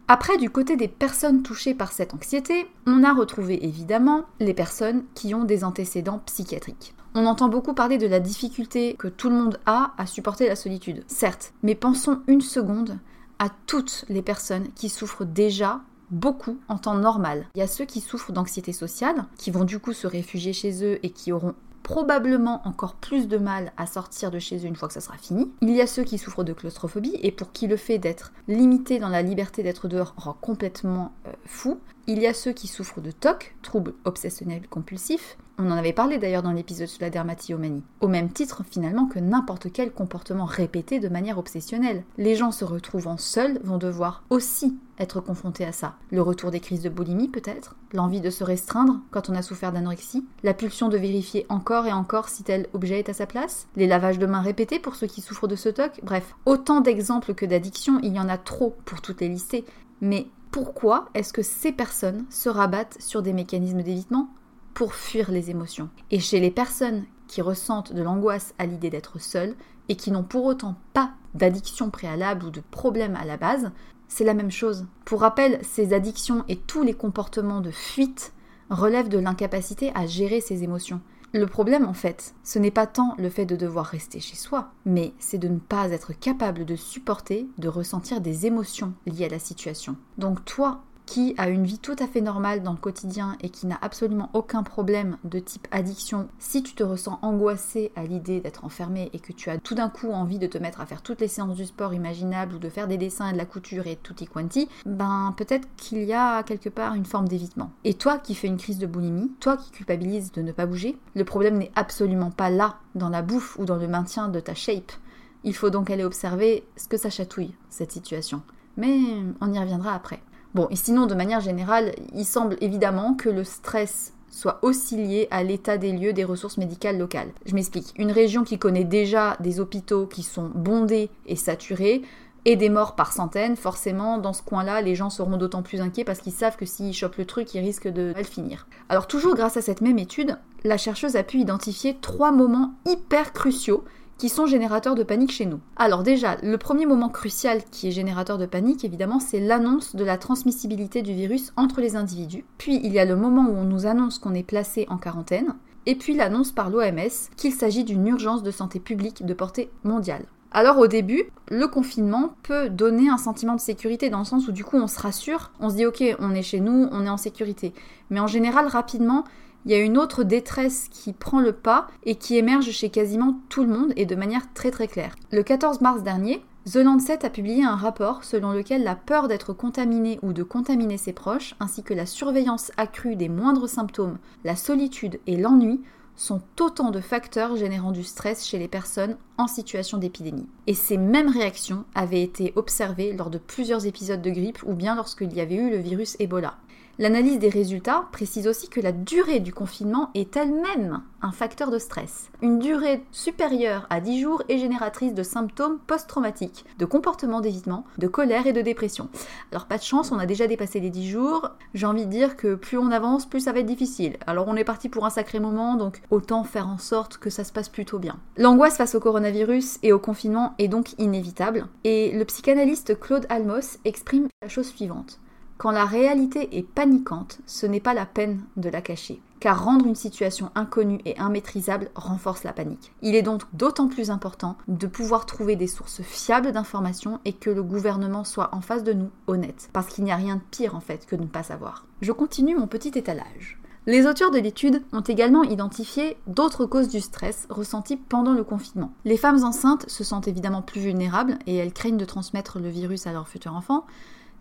Après, 0.08 0.38
du 0.38 0.50
côté 0.50 0.76
des 0.76 0.88
personnes 0.88 1.42
touchées 1.42 1.74
par 1.74 1.92
cette 1.92 2.14
anxiété, 2.14 2.68
on 2.86 3.04
a 3.04 3.12
retrouvé 3.12 3.64
évidemment 3.64 4.24
les 4.38 4.54
personnes 4.54 5.04
qui 5.14 5.34
ont 5.34 5.44
des 5.44 5.62
antécédents 5.62 6.20
psychiatriques. 6.26 6.94
On 7.14 7.26
entend 7.26 7.48
beaucoup 7.48 7.74
parler 7.74 7.98
de 7.98 8.06
la 8.06 8.20
difficulté 8.20 8.94
que 8.98 9.08
tout 9.08 9.30
le 9.30 9.36
monde 9.36 9.58
a 9.66 9.94
à 9.98 10.06
supporter 10.06 10.48
la 10.48 10.54
solitude. 10.54 11.04
Certes, 11.06 11.54
mais 11.62 11.74
pensons 11.74 12.22
une 12.26 12.40
seconde 12.40 12.98
à 13.38 13.48
toutes 13.66 14.04
les 14.08 14.22
personnes 14.22 14.68
qui 14.74 14.88
souffrent 14.88 15.24
déjà 15.24 15.80
beaucoup 16.10 16.58
en 16.68 16.78
temps 16.78 16.94
normal. 16.94 17.46
Il 17.54 17.58
y 17.58 17.62
a 17.62 17.66
ceux 17.66 17.84
qui 17.84 18.00
souffrent 18.00 18.32
d'anxiété 18.32 18.72
sociale, 18.72 19.24
qui 19.36 19.50
vont 19.50 19.64
du 19.64 19.78
coup 19.78 19.92
se 19.92 20.06
réfugier 20.06 20.52
chez 20.52 20.84
eux 20.84 20.98
et 21.04 21.10
qui 21.10 21.32
auront 21.32 21.54
probablement 21.82 22.66
encore 22.66 22.96
plus 22.96 23.28
de 23.28 23.38
mal 23.38 23.72
à 23.76 23.86
sortir 23.86 24.32
de 24.32 24.40
chez 24.40 24.58
eux 24.58 24.64
une 24.64 24.74
fois 24.74 24.88
que 24.88 24.94
ça 24.94 25.00
sera 25.00 25.16
fini. 25.18 25.52
Il 25.62 25.70
y 25.70 25.80
a 25.80 25.86
ceux 25.86 26.02
qui 26.02 26.18
souffrent 26.18 26.42
de 26.42 26.52
claustrophobie 26.52 27.16
et 27.22 27.30
pour 27.30 27.52
qui 27.52 27.68
le 27.68 27.76
fait 27.76 27.98
d'être 27.98 28.32
limité 28.48 28.98
dans 28.98 29.08
la 29.08 29.22
liberté 29.22 29.62
d'être 29.62 29.86
dehors 29.86 30.12
rend 30.16 30.32
complètement 30.32 31.12
euh, 31.28 31.32
fou. 31.44 31.78
Il 32.08 32.20
y 32.20 32.28
a 32.28 32.34
ceux 32.34 32.52
qui 32.52 32.68
souffrent 32.68 33.00
de 33.00 33.10
TOC, 33.10 33.56
troubles 33.62 33.94
obsessionnels 34.04 34.68
compulsifs. 34.68 35.36
On 35.58 35.72
en 35.72 35.76
avait 35.76 35.92
parlé 35.92 36.18
d'ailleurs 36.18 36.44
dans 36.44 36.52
l'épisode 36.52 36.86
sur 36.86 37.02
la 37.02 37.10
dermatillomanie. 37.10 37.82
Au 38.00 38.06
même 38.06 38.30
titre 38.30 38.62
finalement 38.70 39.06
que 39.06 39.18
n'importe 39.18 39.72
quel 39.72 39.90
comportement 39.90 40.44
répété 40.44 41.00
de 41.00 41.08
manière 41.08 41.36
obsessionnelle. 41.36 42.04
Les 42.16 42.36
gens 42.36 42.52
se 42.52 42.64
retrouvant 42.64 43.16
seuls 43.16 43.58
vont 43.64 43.78
devoir 43.78 44.22
aussi 44.30 44.78
être 45.00 45.20
confrontés 45.20 45.64
à 45.64 45.72
ça. 45.72 45.96
Le 46.12 46.22
retour 46.22 46.52
des 46.52 46.60
crises 46.60 46.82
de 46.82 46.88
boulimie 46.88 47.26
peut-être, 47.26 47.74
l'envie 47.92 48.20
de 48.20 48.30
se 48.30 48.44
restreindre 48.44 49.00
quand 49.10 49.28
on 49.28 49.34
a 49.34 49.42
souffert 49.42 49.72
d'anorexie, 49.72 50.24
la 50.44 50.54
pulsion 50.54 50.88
de 50.88 50.98
vérifier 50.98 51.44
encore 51.48 51.86
et 51.86 51.92
encore 51.92 52.28
si 52.28 52.44
tel 52.44 52.68
objet 52.72 53.00
est 53.00 53.08
à 53.08 53.14
sa 53.14 53.26
place, 53.26 53.66
les 53.74 53.88
lavages 53.88 54.20
de 54.20 54.26
mains 54.26 54.42
répétés 54.42 54.78
pour 54.78 54.94
ceux 54.94 55.08
qui 55.08 55.22
souffrent 55.22 55.48
de 55.48 55.56
ce 55.56 55.70
TOC, 55.70 56.00
bref, 56.04 56.36
autant 56.44 56.80
d'exemples 56.80 57.34
que 57.34 57.46
d'addictions, 57.46 57.98
il 58.04 58.14
y 58.14 58.20
en 58.20 58.28
a 58.28 58.38
trop 58.38 58.76
pour 58.84 59.00
toutes 59.00 59.22
les 59.22 59.28
lister. 59.28 59.64
Mais 60.00 60.28
pourquoi 60.56 61.10
est-ce 61.12 61.34
que 61.34 61.42
ces 61.42 61.70
personnes 61.70 62.24
se 62.30 62.48
rabattent 62.48 62.96
sur 62.98 63.20
des 63.20 63.34
mécanismes 63.34 63.82
d'évitement 63.82 64.30
pour 64.72 64.94
fuir 64.94 65.30
les 65.30 65.50
émotions? 65.50 65.90
Et 66.10 66.18
chez 66.18 66.40
les 66.40 66.50
personnes 66.50 67.04
qui 67.28 67.42
ressentent 67.42 67.92
de 67.92 68.00
l'angoisse 68.02 68.54
à 68.58 68.64
l'idée 68.64 68.88
d'être 68.88 69.20
seules 69.20 69.54
et 69.90 69.96
qui 69.96 70.10
n'ont 70.10 70.22
pour 70.22 70.46
autant 70.46 70.76
pas 70.94 71.10
d'addiction 71.34 71.90
préalable 71.90 72.46
ou 72.46 72.50
de 72.50 72.62
problème 72.70 73.16
à 73.16 73.26
la 73.26 73.36
base, 73.36 73.70
c'est 74.08 74.24
la 74.24 74.32
même 74.32 74.50
chose. 74.50 74.86
Pour 75.04 75.20
rappel, 75.20 75.60
ces 75.62 75.92
addictions 75.92 76.42
et 76.48 76.56
tous 76.56 76.82
les 76.82 76.94
comportements 76.94 77.60
de 77.60 77.70
fuite 77.70 78.32
relèvent 78.70 79.10
de 79.10 79.18
l'incapacité 79.18 79.92
à 79.94 80.06
gérer 80.06 80.40
ses 80.40 80.62
émotions. 80.62 81.02
Le 81.36 81.46
problème, 81.46 81.84
en 81.84 81.92
fait, 81.92 82.34
ce 82.44 82.58
n'est 82.58 82.70
pas 82.70 82.86
tant 82.86 83.14
le 83.18 83.28
fait 83.28 83.44
de 83.44 83.56
devoir 83.56 83.84
rester 83.84 84.20
chez 84.20 84.36
soi, 84.36 84.70
mais 84.86 85.12
c'est 85.18 85.36
de 85.36 85.48
ne 85.48 85.58
pas 85.58 85.90
être 85.90 86.14
capable 86.18 86.64
de 86.64 86.76
supporter, 86.76 87.46
de 87.58 87.68
ressentir 87.68 88.22
des 88.22 88.46
émotions 88.46 88.94
liées 89.04 89.26
à 89.26 89.28
la 89.28 89.38
situation. 89.38 89.96
Donc 90.16 90.46
toi, 90.46 90.80
qui 91.06 91.34
a 91.38 91.48
une 91.48 91.64
vie 91.64 91.78
tout 91.78 91.96
à 91.98 92.06
fait 92.06 92.20
normale 92.20 92.62
dans 92.62 92.72
le 92.72 92.78
quotidien 92.78 93.36
et 93.40 93.48
qui 93.48 93.66
n'a 93.66 93.78
absolument 93.80 94.28
aucun 94.34 94.62
problème 94.62 95.16
de 95.24 95.38
type 95.38 95.68
addiction, 95.70 96.28
si 96.38 96.62
tu 96.62 96.74
te 96.74 96.82
ressens 96.82 97.18
angoissé 97.22 97.92
à 97.96 98.04
l'idée 98.04 98.40
d'être 98.40 98.64
enfermé 98.64 99.10
et 99.12 99.20
que 99.20 99.32
tu 99.32 99.48
as 99.48 99.58
tout 99.58 99.74
d'un 99.74 99.88
coup 99.88 100.10
envie 100.10 100.38
de 100.38 100.46
te 100.46 100.58
mettre 100.58 100.80
à 100.80 100.86
faire 100.86 101.02
toutes 101.02 101.20
les 101.20 101.28
séances 101.28 101.56
du 101.56 101.64
sport 101.64 101.94
imaginables 101.94 102.56
ou 102.56 102.58
de 102.58 102.68
faire 102.68 102.88
des 102.88 102.98
dessins 102.98 103.28
et 103.28 103.32
de 103.32 103.38
la 103.38 103.46
couture 103.46 103.86
et 103.86 103.96
tutti 103.96 104.26
quanti, 104.26 104.68
ben 104.84 105.32
peut-être 105.36 105.68
qu'il 105.76 106.02
y 106.02 106.12
a 106.12 106.42
quelque 106.42 106.68
part 106.68 106.94
une 106.94 107.06
forme 107.06 107.28
d'évitement. 107.28 107.70
Et 107.84 107.94
toi 107.94 108.18
qui 108.18 108.34
fais 108.34 108.48
une 108.48 108.56
crise 108.56 108.78
de 108.78 108.86
boulimie, 108.86 109.30
toi 109.40 109.56
qui 109.56 109.70
culpabilises 109.70 110.32
de 110.32 110.42
ne 110.42 110.52
pas 110.52 110.66
bouger, 110.66 110.98
le 111.14 111.24
problème 111.24 111.58
n'est 111.58 111.72
absolument 111.76 112.30
pas 112.30 112.50
là, 112.50 112.76
dans 112.94 113.08
la 113.08 113.22
bouffe 113.22 113.56
ou 113.58 113.64
dans 113.64 113.76
le 113.76 113.88
maintien 113.88 114.28
de 114.28 114.40
ta 114.40 114.54
shape. 114.54 114.92
Il 115.44 115.54
faut 115.54 115.70
donc 115.70 115.90
aller 115.90 116.04
observer 116.04 116.66
ce 116.76 116.88
que 116.88 116.96
ça 116.96 117.10
chatouille, 117.10 117.54
cette 117.70 117.92
situation. 117.92 118.42
Mais 118.76 118.98
on 119.40 119.52
y 119.52 119.58
reviendra 119.58 119.94
après. 119.94 120.20
Bon, 120.56 120.68
et 120.70 120.76
sinon, 120.76 121.04
de 121.04 121.14
manière 121.14 121.42
générale, 121.42 121.92
il 122.14 122.24
semble 122.24 122.56
évidemment 122.62 123.12
que 123.12 123.28
le 123.28 123.44
stress 123.44 124.14
soit 124.30 124.58
aussi 124.62 124.96
lié 124.96 125.28
à 125.30 125.42
l'état 125.42 125.76
des 125.76 125.92
lieux 125.92 126.14
des 126.14 126.24
ressources 126.24 126.56
médicales 126.56 126.96
locales. 126.96 127.28
Je 127.44 127.54
m'explique. 127.54 127.92
Une 127.98 128.10
région 128.10 128.42
qui 128.42 128.58
connaît 128.58 128.84
déjà 128.84 129.36
des 129.40 129.60
hôpitaux 129.60 130.06
qui 130.06 130.22
sont 130.22 130.50
bondés 130.54 131.10
et 131.26 131.36
saturés, 131.36 132.00
et 132.46 132.56
des 132.56 132.70
morts 132.70 132.94
par 132.94 133.12
centaines, 133.12 133.56
forcément, 133.56 134.16
dans 134.16 134.32
ce 134.32 134.40
coin-là, 134.40 134.80
les 134.80 134.94
gens 134.94 135.10
seront 135.10 135.36
d'autant 135.36 135.62
plus 135.62 135.82
inquiets 135.82 136.04
parce 136.04 136.20
qu'ils 136.20 136.32
savent 136.32 136.56
que 136.56 136.64
s'ils 136.64 136.94
chopent 136.94 137.16
le 137.16 137.26
truc, 137.26 137.52
ils 137.54 137.60
risquent 137.60 137.88
de 137.92 138.14
mal 138.14 138.24
finir. 138.24 138.66
Alors 138.88 139.08
toujours 139.08 139.34
grâce 139.34 139.58
à 139.58 139.62
cette 139.62 139.82
même 139.82 139.98
étude, 139.98 140.38
la 140.64 140.78
chercheuse 140.78 141.16
a 141.16 141.22
pu 141.22 141.36
identifier 141.38 141.98
trois 142.00 142.32
moments 142.32 142.72
hyper 142.86 143.34
cruciaux 143.34 143.84
qui 144.18 144.28
sont 144.28 144.46
générateurs 144.46 144.94
de 144.94 145.02
panique 145.02 145.32
chez 145.32 145.46
nous. 145.46 145.60
Alors 145.76 146.02
déjà, 146.02 146.36
le 146.42 146.58
premier 146.58 146.86
moment 146.86 147.08
crucial 147.08 147.62
qui 147.70 147.88
est 147.88 147.92
générateur 147.92 148.38
de 148.38 148.46
panique, 148.46 148.84
évidemment, 148.84 149.20
c'est 149.20 149.40
l'annonce 149.40 149.94
de 149.94 150.04
la 150.04 150.18
transmissibilité 150.18 151.02
du 151.02 151.12
virus 151.12 151.52
entre 151.56 151.80
les 151.80 151.96
individus. 151.96 152.44
Puis 152.58 152.80
il 152.82 152.92
y 152.92 152.98
a 152.98 153.04
le 153.04 153.16
moment 153.16 153.46
où 153.48 153.54
on 153.54 153.64
nous 153.64 153.86
annonce 153.86 154.18
qu'on 154.18 154.34
est 154.34 154.42
placé 154.42 154.86
en 154.88 154.96
quarantaine. 154.96 155.54
Et 155.86 155.94
puis 155.94 156.14
l'annonce 156.14 156.50
par 156.50 156.70
l'OMS 156.70 157.30
qu'il 157.36 157.52
s'agit 157.52 157.84
d'une 157.84 158.06
urgence 158.06 158.42
de 158.42 158.50
santé 158.50 158.80
publique 158.80 159.24
de 159.24 159.34
portée 159.34 159.70
mondiale. 159.84 160.24
Alors 160.50 160.78
au 160.78 160.86
début, 160.86 161.24
le 161.48 161.66
confinement 161.68 162.34
peut 162.42 162.70
donner 162.70 163.08
un 163.08 163.18
sentiment 163.18 163.54
de 163.54 163.60
sécurité 163.60 164.10
dans 164.10 164.20
le 164.20 164.24
sens 164.24 164.48
où 164.48 164.52
du 164.52 164.64
coup 164.64 164.76
on 164.78 164.86
se 164.86 164.98
rassure, 164.98 165.50
on 165.60 165.68
se 165.68 165.74
dit 165.76 165.86
ok 165.86 166.02
on 166.18 166.34
est 166.34 166.42
chez 166.42 166.60
nous, 166.60 166.88
on 166.92 167.04
est 167.04 167.10
en 167.10 167.16
sécurité. 167.16 167.72
Mais 168.10 168.20
en 168.20 168.26
général 168.26 168.66
rapidement, 168.66 169.24
il 169.66 169.72
y 169.72 169.74
a 169.74 169.80
une 169.80 169.98
autre 169.98 170.22
détresse 170.22 170.86
qui 170.90 171.12
prend 171.12 171.40
le 171.40 171.50
pas 171.50 171.88
et 172.04 172.14
qui 172.14 172.36
émerge 172.36 172.70
chez 172.70 172.88
quasiment 172.88 173.40
tout 173.48 173.64
le 173.64 173.68
monde 173.68 173.92
et 173.96 174.06
de 174.06 174.14
manière 174.14 174.52
très 174.54 174.70
très 174.70 174.86
claire. 174.86 175.16
Le 175.32 175.42
14 175.42 175.80
mars 175.80 176.04
dernier, 176.04 176.40
The 176.70 176.76
Lancet 176.76 177.26
a 177.26 177.30
publié 177.30 177.64
un 177.64 177.74
rapport 177.74 178.22
selon 178.22 178.52
lequel 178.52 178.84
la 178.84 178.94
peur 178.94 179.26
d'être 179.26 179.52
contaminé 179.52 180.20
ou 180.22 180.32
de 180.32 180.44
contaminer 180.44 180.98
ses 180.98 181.12
proches, 181.12 181.56
ainsi 181.58 181.82
que 181.82 181.94
la 181.94 182.06
surveillance 182.06 182.70
accrue 182.76 183.16
des 183.16 183.28
moindres 183.28 183.68
symptômes, 183.68 184.18
la 184.44 184.54
solitude 184.54 185.18
et 185.26 185.36
l'ennui 185.36 185.80
sont 186.14 186.40
autant 186.60 186.90
de 186.90 187.00
facteurs 187.00 187.56
générant 187.56 187.92
du 187.92 188.04
stress 188.04 188.46
chez 188.46 188.58
les 188.58 188.68
personnes 188.68 189.16
en 189.36 189.48
situation 189.48 189.98
d'épidémie. 189.98 190.48
Et 190.66 190.74
ces 190.74 190.96
mêmes 190.96 191.28
réactions 191.28 191.84
avaient 191.94 192.22
été 192.22 192.52
observées 192.56 193.12
lors 193.12 193.30
de 193.30 193.38
plusieurs 193.38 193.84
épisodes 193.84 194.22
de 194.22 194.30
grippe 194.30 194.62
ou 194.64 194.74
bien 194.74 194.94
lorsqu'il 194.94 195.32
y 195.34 195.40
avait 195.40 195.56
eu 195.56 195.70
le 195.70 195.78
virus 195.78 196.16
Ebola. 196.18 196.56
L'analyse 196.98 197.38
des 197.38 197.50
résultats 197.50 198.08
précise 198.10 198.48
aussi 198.48 198.68
que 198.68 198.80
la 198.80 198.90
durée 198.90 199.40
du 199.40 199.52
confinement 199.52 200.08
est 200.14 200.34
elle-même 200.34 201.02
un 201.20 201.30
facteur 201.30 201.70
de 201.70 201.78
stress. 201.78 202.30
Une 202.40 202.58
durée 202.58 203.02
supérieure 203.12 203.86
à 203.90 204.00
10 204.00 204.22
jours 204.22 204.42
est 204.48 204.56
génératrice 204.56 205.12
de 205.12 205.22
symptômes 205.22 205.78
post-traumatiques, 205.86 206.64
de 206.78 206.86
comportements 206.86 207.42
d'évitement, 207.42 207.84
de 207.98 208.06
colère 208.06 208.46
et 208.46 208.54
de 208.54 208.62
dépression. 208.62 209.10
Alors 209.52 209.66
pas 209.66 209.76
de 209.76 209.82
chance, 209.82 210.10
on 210.10 210.18
a 210.18 210.24
déjà 210.24 210.46
dépassé 210.46 210.80
les 210.80 210.88
10 210.88 211.10
jours. 211.10 211.50
J'ai 211.74 211.84
envie 211.84 212.06
de 212.06 212.10
dire 212.10 212.34
que 212.34 212.54
plus 212.54 212.78
on 212.78 212.90
avance, 212.90 213.26
plus 213.26 213.40
ça 213.40 213.52
va 213.52 213.58
être 213.58 213.66
difficile. 213.66 214.16
Alors 214.26 214.48
on 214.48 214.56
est 214.56 214.64
parti 214.64 214.88
pour 214.88 215.04
un 215.04 215.10
sacré 215.10 215.38
moment, 215.38 215.74
donc 215.74 216.00
autant 216.10 216.44
faire 216.44 216.66
en 216.66 216.78
sorte 216.78 217.18
que 217.18 217.28
ça 217.28 217.44
se 217.44 217.52
passe 217.52 217.68
plutôt 217.68 217.98
bien. 217.98 218.16
L'angoisse 218.38 218.78
face 218.78 218.94
au 218.94 219.00
coronavirus 219.00 219.78
et 219.82 219.92
au 219.92 219.98
confinement 219.98 220.54
est 220.58 220.68
donc 220.68 220.94
inévitable. 220.98 221.66
Et 221.84 222.12
le 222.12 222.24
psychanalyste 222.24 222.98
Claude 222.98 223.26
Almos 223.28 223.78
exprime 223.84 224.28
la 224.40 224.48
chose 224.48 224.68
suivante. 224.68 225.20
Quand 225.58 225.70
la 225.70 225.86
réalité 225.86 226.58
est 226.58 226.62
paniquante, 226.62 227.38
ce 227.46 227.64
n'est 227.64 227.80
pas 227.80 227.94
la 227.94 228.04
peine 228.04 228.42
de 228.58 228.68
la 228.68 228.82
cacher, 228.82 229.22
car 229.40 229.64
rendre 229.64 229.86
une 229.86 229.94
situation 229.94 230.50
inconnue 230.54 231.00
et 231.06 231.16
immaîtrisable 231.18 231.90
renforce 231.94 232.44
la 232.44 232.52
panique. 232.52 232.92
Il 233.00 233.14
est 233.14 233.22
donc 233.22 233.42
d'autant 233.54 233.88
plus 233.88 234.10
important 234.10 234.56
de 234.68 234.86
pouvoir 234.86 235.24
trouver 235.24 235.56
des 235.56 235.66
sources 235.66 236.02
fiables 236.02 236.52
d'informations 236.52 237.20
et 237.24 237.32
que 237.32 237.48
le 237.48 237.62
gouvernement 237.62 238.24
soit 238.24 238.54
en 238.54 238.60
face 238.60 238.84
de 238.84 238.92
nous 238.92 239.10
honnête, 239.28 239.70
parce 239.72 239.86
qu'il 239.86 240.04
n'y 240.04 240.12
a 240.12 240.16
rien 240.16 240.36
de 240.36 240.42
pire 240.50 240.74
en 240.74 240.80
fait 240.80 241.06
que 241.06 241.16
de 241.16 241.22
ne 241.22 241.28
pas 241.28 241.42
savoir. 241.42 241.86
Je 242.02 242.12
continue 242.12 242.54
mon 242.54 242.66
petit 242.66 242.92
étalage. 242.94 243.58
Les 243.86 244.04
auteurs 244.06 244.32
de 244.32 244.38
l'étude 244.38 244.82
ont 244.92 245.00
également 245.00 245.44
identifié 245.44 246.18
d'autres 246.26 246.66
causes 246.66 246.88
du 246.88 247.00
stress 247.00 247.46
ressenti 247.48 247.96
pendant 247.96 248.34
le 248.34 248.44
confinement. 248.44 248.92
Les 249.04 249.16
femmes 249.16 249.44
enceintes 249.44 249.88
se 249.88 250.04
sentent 250.04 250.28
évidemment 250.28 250.60
plus 250.60 250.80
vulnérables 250.80 251.38
et 251.46 251.56
elles 251.56 251.72
craignent 251.72 251.96
de 251.96 252.04
transmettre 252.04 252.58
le 252.58 252.68
virus 252.68 253.06
à 253.06 253.12
leur 253.12 253.28
futur 253.28 253.54
enfant, 253.54 253.86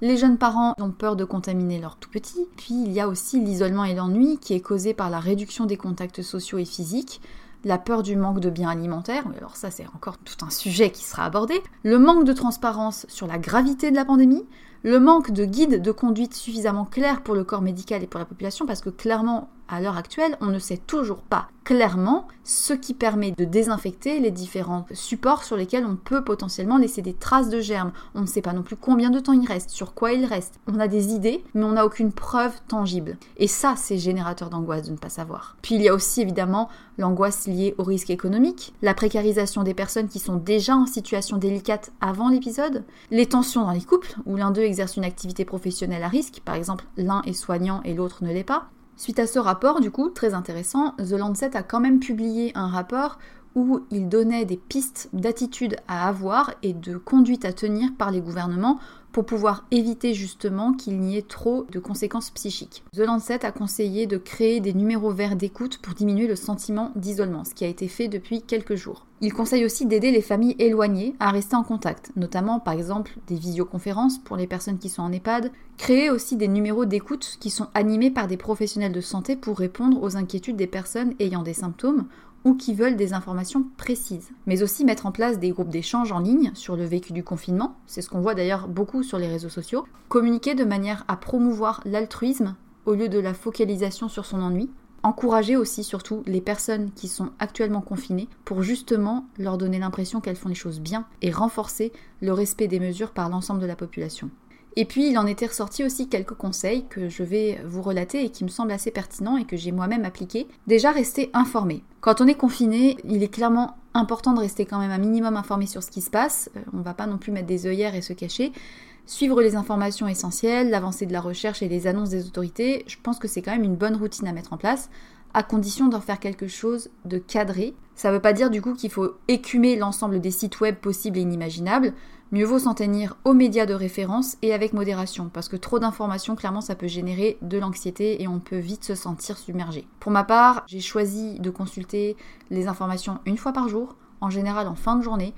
les 0.02 0.18
jeunes 0.18 0.38
parents 0.38 0.74
ont 0.80 0.92
peur 0.92 1.16
de 1.16 1.26
contaminer 1.26 1.80
leurs 1.80 1.98
tout 1.98 2.10
petits. 2.10 2.48
Puis 2.58 2.76
il 2.86 2.92
y 2.92 3.00
a 3.00 3.08
aussi 3.08 3.40
l'isolement 3.40 3.86
et 3.86 3.96
l'ennui 3.96 4.38
qui 4.38 4.54
est 4.54 4.62
causé 4.62 4.94
par 4.94 5.10
la 5.10 5.20
réduction 5.20 5.66
des 5.66 5.78
contacts 5.78 6.22
sociaux 6.22 6.58
et 6.58 6.66
physiques, 6.66 7.22
la 7.64 7.78
peur 7.78 8.04
du 8.04 8.16
manque 8.16 8.40
de 8.40 8.50
biens 8.50 8.70
alimentaires, 8.70 9.26
alors 9.38 9.56
ça 9.56 9.72
c'est 9.72 9.88
encore 9.96 10.18
tout 10.20 10.46
un 10.46 10.52
sujet 10.52 10.92
qui 10.92 11.04
sera 11.04 11.26
abordé, 11.26 11.56
le 11.84 11.98
manque 11.98 12.24
de 12.24 12.34
transparence 12.34 13.06
sur 13.10 13.26
la 13.26 13.40
gravité 13.40 13.90
de 13.90 13.96
la 13.96 14.06
pandémie, 14.06 14.46
le 14.84 15.00
manque 15.00 15.32
de 15.32 15.46
guides 15.46 15.82
de 15.82 15.92
conduite 15.92 16.36
suffisamment 16.36 16.86
clairs 16.86 17.22
pour 17.22 17.34
le 17.34 17.44
corps 17.44 17.64
médical 17.64 18.04
et 18.04 18.08
pour 18.08 18.20
la 18.20 18.26
population, 18.26 18.68
parce 18.68 18.82
que 18.82 18.92
clairement, 18.92 19.50
à 19.67 19.82
l'heure 19.82 19.97
actuelle, 19.97 20.38
on 20.41 20.47
ne 20.47 20.60
sait 20.60 20.78
toujours 20.78 21.21
pas 21.21 21.47
clairement 21.65 22.28
ce 22.43 22.73
qui 22.73 22.93
permet 22.93 23.32
de 23.32 23.43
désinfecter 23.43 24.19
les 24.19 24.30
différents 24.30 24.86
supports 24.93 25.43
sur 25.43 25.58
lesquels 25.58 25.86
on 25.86 25.95
peut 25.95 26.23
potentiellement 26.23 26.78
laisser 26.78 27.01
des 27.01 27.15
traces 27.15 27.49
de 27.49 27.60
germes. 27.60 27.91
On 28.13 28.21
ne 28.21 28.28
sait 28.28 28.43
pas 28.43 28.54
non 28.54 28.62
plus 28.62 28.75
combien 28.75 29.10
de 29.10 29.19
temps 29.19 29.34
il 29.34 29.47
reste, 29.47 29.71
sur 29.71 29.95
quoi 29.95 30.13
il 30.13 30.25
reste. 30.25 30.60
On 30.67 30.80
a 30.80 30.88
des 30.88 31.13
idées, 31.13 31.43
mais 31.56 31.63
on 31.63 31.71
n'a 31.71 31.86
aucune 31.86 32.12
preuve 32.12 32.54
tangible. 32.67 33.17
Et 33.38 33.47
ça, 33.47 33.73
c'est 33.75 33.97
générateur 33.97 34.51
d'angoisse 34.51 34.84
de 34.84 34.91
ne 34.91 34.97
pas 34.97 35.10
savoir. 35.10 35.58
Puis 35.63 35.75
il 35.75 35.82
y 35.82 35.89
a 35.89 35.95
aussi 35.95 36.21
évidemment 36.21 36.69
l'angoisse 36.99 37.47
liée 37.47 37.73
au 37.80 37.84
risque 37.84 38.12
économique, 38.12 38.73
la 38.84 38.93
précarisation 38.93 39.63
des 39.63 39.73
personnes 39.73 40.08
qui 40.08 40.19
sont 40.19 40.38
déjà 40.38 40.75
en 40.75 40.86
situation 40.86 41.38
délicate 41.38 41.91
avant 41.99 42.30
l'épisode, 42.30 42.84
les 43.10 43.25
tensions 43.25 43.65
dans 43.65 43.71
les 43.71 43.82
couples, 43.82 44.15
où 44.28 44.36
l'un 44.36 44.51
d'eux 44.51 44.62
exerce 44.62 44.97
une 44.97 45.04
activité 45.04 45.45
professionnelle 45.45 46.04
à 46.04 46.08
risque, 46.08 46.41
par 46.45 46.56
exemple 46.56 46.86
l'un 46.95 47.23
est 47.23 47.34
soignant 47.34 47.82
et 47.84 47.95
l'autre 47.95 48.23
ne 48.23 48.32
l'est 48.32 48.43
pas. 48.43 48.69
Suite 48.98 49.20
à 49.20 49.28
ce 49.28 49.40
rapport, 49.40 49.82
du 49.82 49.92
coup, 49.92 50.10
très 50.10 50.34
intéressant, 50.34 50.92
The 50.98 51.12
Lancet 51.12 51.56
a 51.56 51.64
quand 51.64 51.82
même 51.82 52.00
publié 52.00 52.52
un 52.56 52.68
rapport 52.68 53.20
où 53.56 53.82
il 53.89 54.10
donnait 54.10 54.46
des 54.46 54.58
pistes 54.58 55.10
d'attitude 55.13 55.78
à 55.88 56.08
avoir 56.08 56.54
et 56.62 56.74
de 56.74 56.98
conduite 56.98 57.46
à 57.46 57.54
tenir 57.54 57.89
par 57.98 58.12
les 58.12 58.22
gouvernements 58.22 58.80
pour 59.15 59.26
pouvoir 59.26 59.63
éviter 59.72 60.13
justement 60.13 60.74
qu'il 60.74 61.00
n'y 61.00 61.18
ait 61.18 61.22
trop 61.22 61.65
de 61.72 61.80
conséquences 61.80 62.32
psychiques. 62.32 62.84
The 62.94 63.00
Lancet 63.00 63.46
a 63.46 63.54
conseillé 63.54 64.08
de 64.08 64.18
créer 64.18 64.60
des 64.60 64.74
numéros 64.74 65.12
verts 65.12 65.38
d'écoute 65.38 65.78
pour 65.78 65.94
diminuer 65.94 66.28
le 66.28 66.36
sentiment 66.36 66.91
d'isolement, 66.98 67.46
ce 67.46 67.54
qui 67.54 67.63
a 67.63 67.70
été 67.70 67.88
fait 67.88 68.10
depuis 68.10 68.41
quelques 68.41 68.76
jours. 68.76 69.06
Il 69.22 69.34
conseille 69.34 69.63
aussi 69.63 69.86
d'aider 69.86 70.12
les 70.12 70.22
familles 70.22 70.58
éloignées 70.60 71.15
à 71.22 71.32
rester 71.32 71.56
en 71.56 71.63
contact, 71.63 72.12
notamment 72.18 72.60
par 72.60 72.74
exemple 72.74 73.15
des 73.28 73.36
visioconférences 73.36 74.18
pour 74.18 74.36
les 74.36 74.48
personnes 74.48 74.80
qui 74.80 74.89
sont 74.89 75.04
en 75.04 75.13
EHPAD, 75.13 75.50
créer 75.78 76.10
aussi 76.10 76.36
des 76.36 76.50
numéros 76.50 76.84
d'écoute 76.84 77.38
qui 77.39 77.50
sont 77.50 77.68
animés 77.74 78.12
par 78.12 78.28
des 78.28 78.36
professionnels 78.36 78.91
de 78.91 79.00
santé 79.00 79.38
pour 79.38 79.58
répondre 79.58 80.04
aux 80.04 80.18
inquiétudes 80.18 80.58
des 80.58 80.68
personnes 80.68 81.13
ayant 81.20 81.44
des 81.44 81.54
symptômes 81.54 82.06
ou 82.46 82.54
qui 82.54 82.74
veulent 82.74 82.96
des 82.96 83.14
informations 83.14 83.66
précises. 83.76 84.30
Mais 84.46 84.64
aussi 84.64 84.86
mettre 84.86 85.08
en 85.08 85.12
place 85.12 85.40
des 85.40 85.50
groupes 85.50 85.70
d'échange 85.70 86.12
en 86.12 86.20
ligne 86.20 86.52
sur 86.54 86.78
le 86.78 86.86
vécu 86.86 87.12
du 87.12 87.24
confinement, 87.24 87.76
c'est 87.88 88.02
ce 88.02 88.10
qu'on 88.10 88.22
voit 88.22 88.36
d'ailleurs 88.36 88.68
beaucoup 88.68 89.04
sur 89.04 89.18
les 89.18 89.28
réseaux 89.28 89.50
sociaux, 89.50 89.86
communiquer 90.08 90.56
de 90.56 90.64
manière 90.64 91.04
à 91.08 91.18
promouvoir 91.18 91.82
l'altruisme 91.84 92.56
au 92.86 92.94
lieu 92.94 93.10
de 93.10 93.20
la 93.20 93.34
focalisation 93.34 94.08
sur 94.08 94.26
son 94.26 94.42
ennui, 94.42 94.70
encourager 95.02 95.56
aussi 95.56 95.84
surtout 95.84 96.24
les 96.26 96.42
personnes 96.42 96.92
qui 96.92 97.08
sont 97.08 97.32
actuellement 97.40 97.82
confinées 97.82 98.30
pour 98.44 98.64
justement 98.64 99.26
leur 99.38 99.58
donner 99.58 99.80
l'impression 99.80 100.22
qu'elles 100.22 100.36
font 100.36 100.50
les 100.50 100.56
choses 100.56 100.80
bien 100.80 101.06
et 101.22 101.32
renforcer 101.32 101.92
le 102.22 102.32
respect 102.34 102.68
des 102.68 102.80
mesures 102.80 103.12
par 103.12 103.30
l'ensemble 103.30 103.60
de 103.60 103.68
la 103.68 103.76
population. 103.76 104.30
Et 104.76 104.86
puis 104.86 105.10
il 105.10 105.18
en 105.18 105.26
était 105.26 105.46
ressorti 105.46 105.84
aussi 105.84 106.10
quelques 106.10 106.34
conseils 106.34 106.86
que 106.90 107.08
je 107.08 107.24
vais 107.24 107.62
vous 107.66 107.82
relater 107.82 108.26
et 108.26 108.30
qui 108.30 108.44
me 108.44 108.50
semblent 108.50 108.72
assez 108.72 108.92
pertinents 108.92 109.38
et 109.38 109.46
que 109.46 109.56
j'ai 109.56 109.72
moi-même 109.72 110.04
appliqués. 110.06 110.48
Déjà 110.68 110.92
rester 110.92 111.30
informé. 111.34 111.84
Quand 112.02 112.20
on 112.22 112.28
est 112.28 112.36
confiné, 112.36 112.98
il 113.06 113.24
est 113.24 113.34
clairement 113.34 113.78
important 113.94 114.34
de 114.34 114.40
rester 114.40 114.66
quand 114.66 114.80
même 114.80 114.92
un 114.92 114.98
minimum 114.98 115.38
informé 115.38 115.66
sur 115.66 115.82
ce 115.82 115.92
qui 115.92 116.02
se 116.02 116.10
passe. 116.10 116.50
Euh, 116.58 116.60
on 116.74 116.78
ne 116.78 116.84
va 116.84 116.94
pas 116.94 117.08
non 117.08 117.18
plus 117.18 117.32
mettre 117.32 117.48
des 117.48 117.68
œillères 117.68 117.96
et 117.96 118.02
se 118.02 118.14
cacher. 118.14 118.52
Suivre 119.06 119.42
les 119.42 119.56
informations 119.56 120.08
essentielles, 120.08 120.70
l'avancée 120.70 121.06
de 121.06 121.14
la 121.14 121.22
recherche 121.22 121.62
et 121.62 121.70
les 121.70 121.88
annonces 121.88 122.10
des 122.10 122.26
autorités, 122.26 122.84
je 122.88 122.98
pense 123.02 123.20
que 123.20 123.28
c'est 123.28 123.42
quand 123.42 123.52
même 123.52 123.64
une 123.64 123.76
bonne 123.76 123.96
routine 123.96 124.28
à 124.28 124.34
mettre 124.34 124.52
en 124.52 124.58
place 124.58 124.90
à 125.36 125.44
condition 125.44 125.90
d'en 125.90 126.00
faire 126.00 126.20
quelque 126.20 126.48
chose 126.48 126.90
de 127.04 127.18
cadré. 127.18 127.76
Ça 127.96 128.08
ne 128.10 128.16
veut 128.16 128.22
pas 128.22 128.32
dire 128.32 128.50
du 128.50 128.62
coup 128.62 128.74
qu'il 128.74 128.90
faut 128.90 129.16
écumer 129.28 129.76
l'ensemble 129.76 130.22
des 130.22 130.32
sites 130.32 130.62
web 130.62 130.76
possibles 130.76 131.18
et 131.18 131.22
inimaginables. 131.22 131.94
Mieux 132.32 132.46
vaut 132.46 132.60
s'en 132.60 132.74
tenir 132.74 133.18
aux 133.24 133.34
médias 133.34 133.68
de 133.68 133.76
référence 133.76 134.38
et 134.42 134.54
avec 134.54 134.74
modération, 134.74 135.30
parce 135.32 135.48
que 135.48 135.56
trop 135.56 135.78
d'informations, 135.78 136.36
clairement, 136.36 136.60
ça 136.60 136.76
peut 136.76 136.88
générer 136.88 137.38
de 137.44 137.60
l'anxiété 137.60 138.22
et 138.22 138.28
on 138.28 138.40
peut 138.40 138.58
vite 138.58 138.84
se 138.84 138.96
sentir 138.96 139.38
submergé. 139.38 139.88
Pour 140.00 140.12
ma 140.12 140.24
part, 140.24 140.64
j'ai 140.66 140.82
choisi 140.82 141.40
de 141.40 141.50
consulter 141.52 142.18
les 142.50 142.68
informations 142.68 143.20
une 143.26 143.38
fois 143.38 143.54
par 143.54 143.70
jour, 143.70 143.96
en 144.22 144.32
général 144.32 144.68
en 144.68 144.76
fin 144.76 144.96
de 144.96 145.04
journée, 145.04 145.36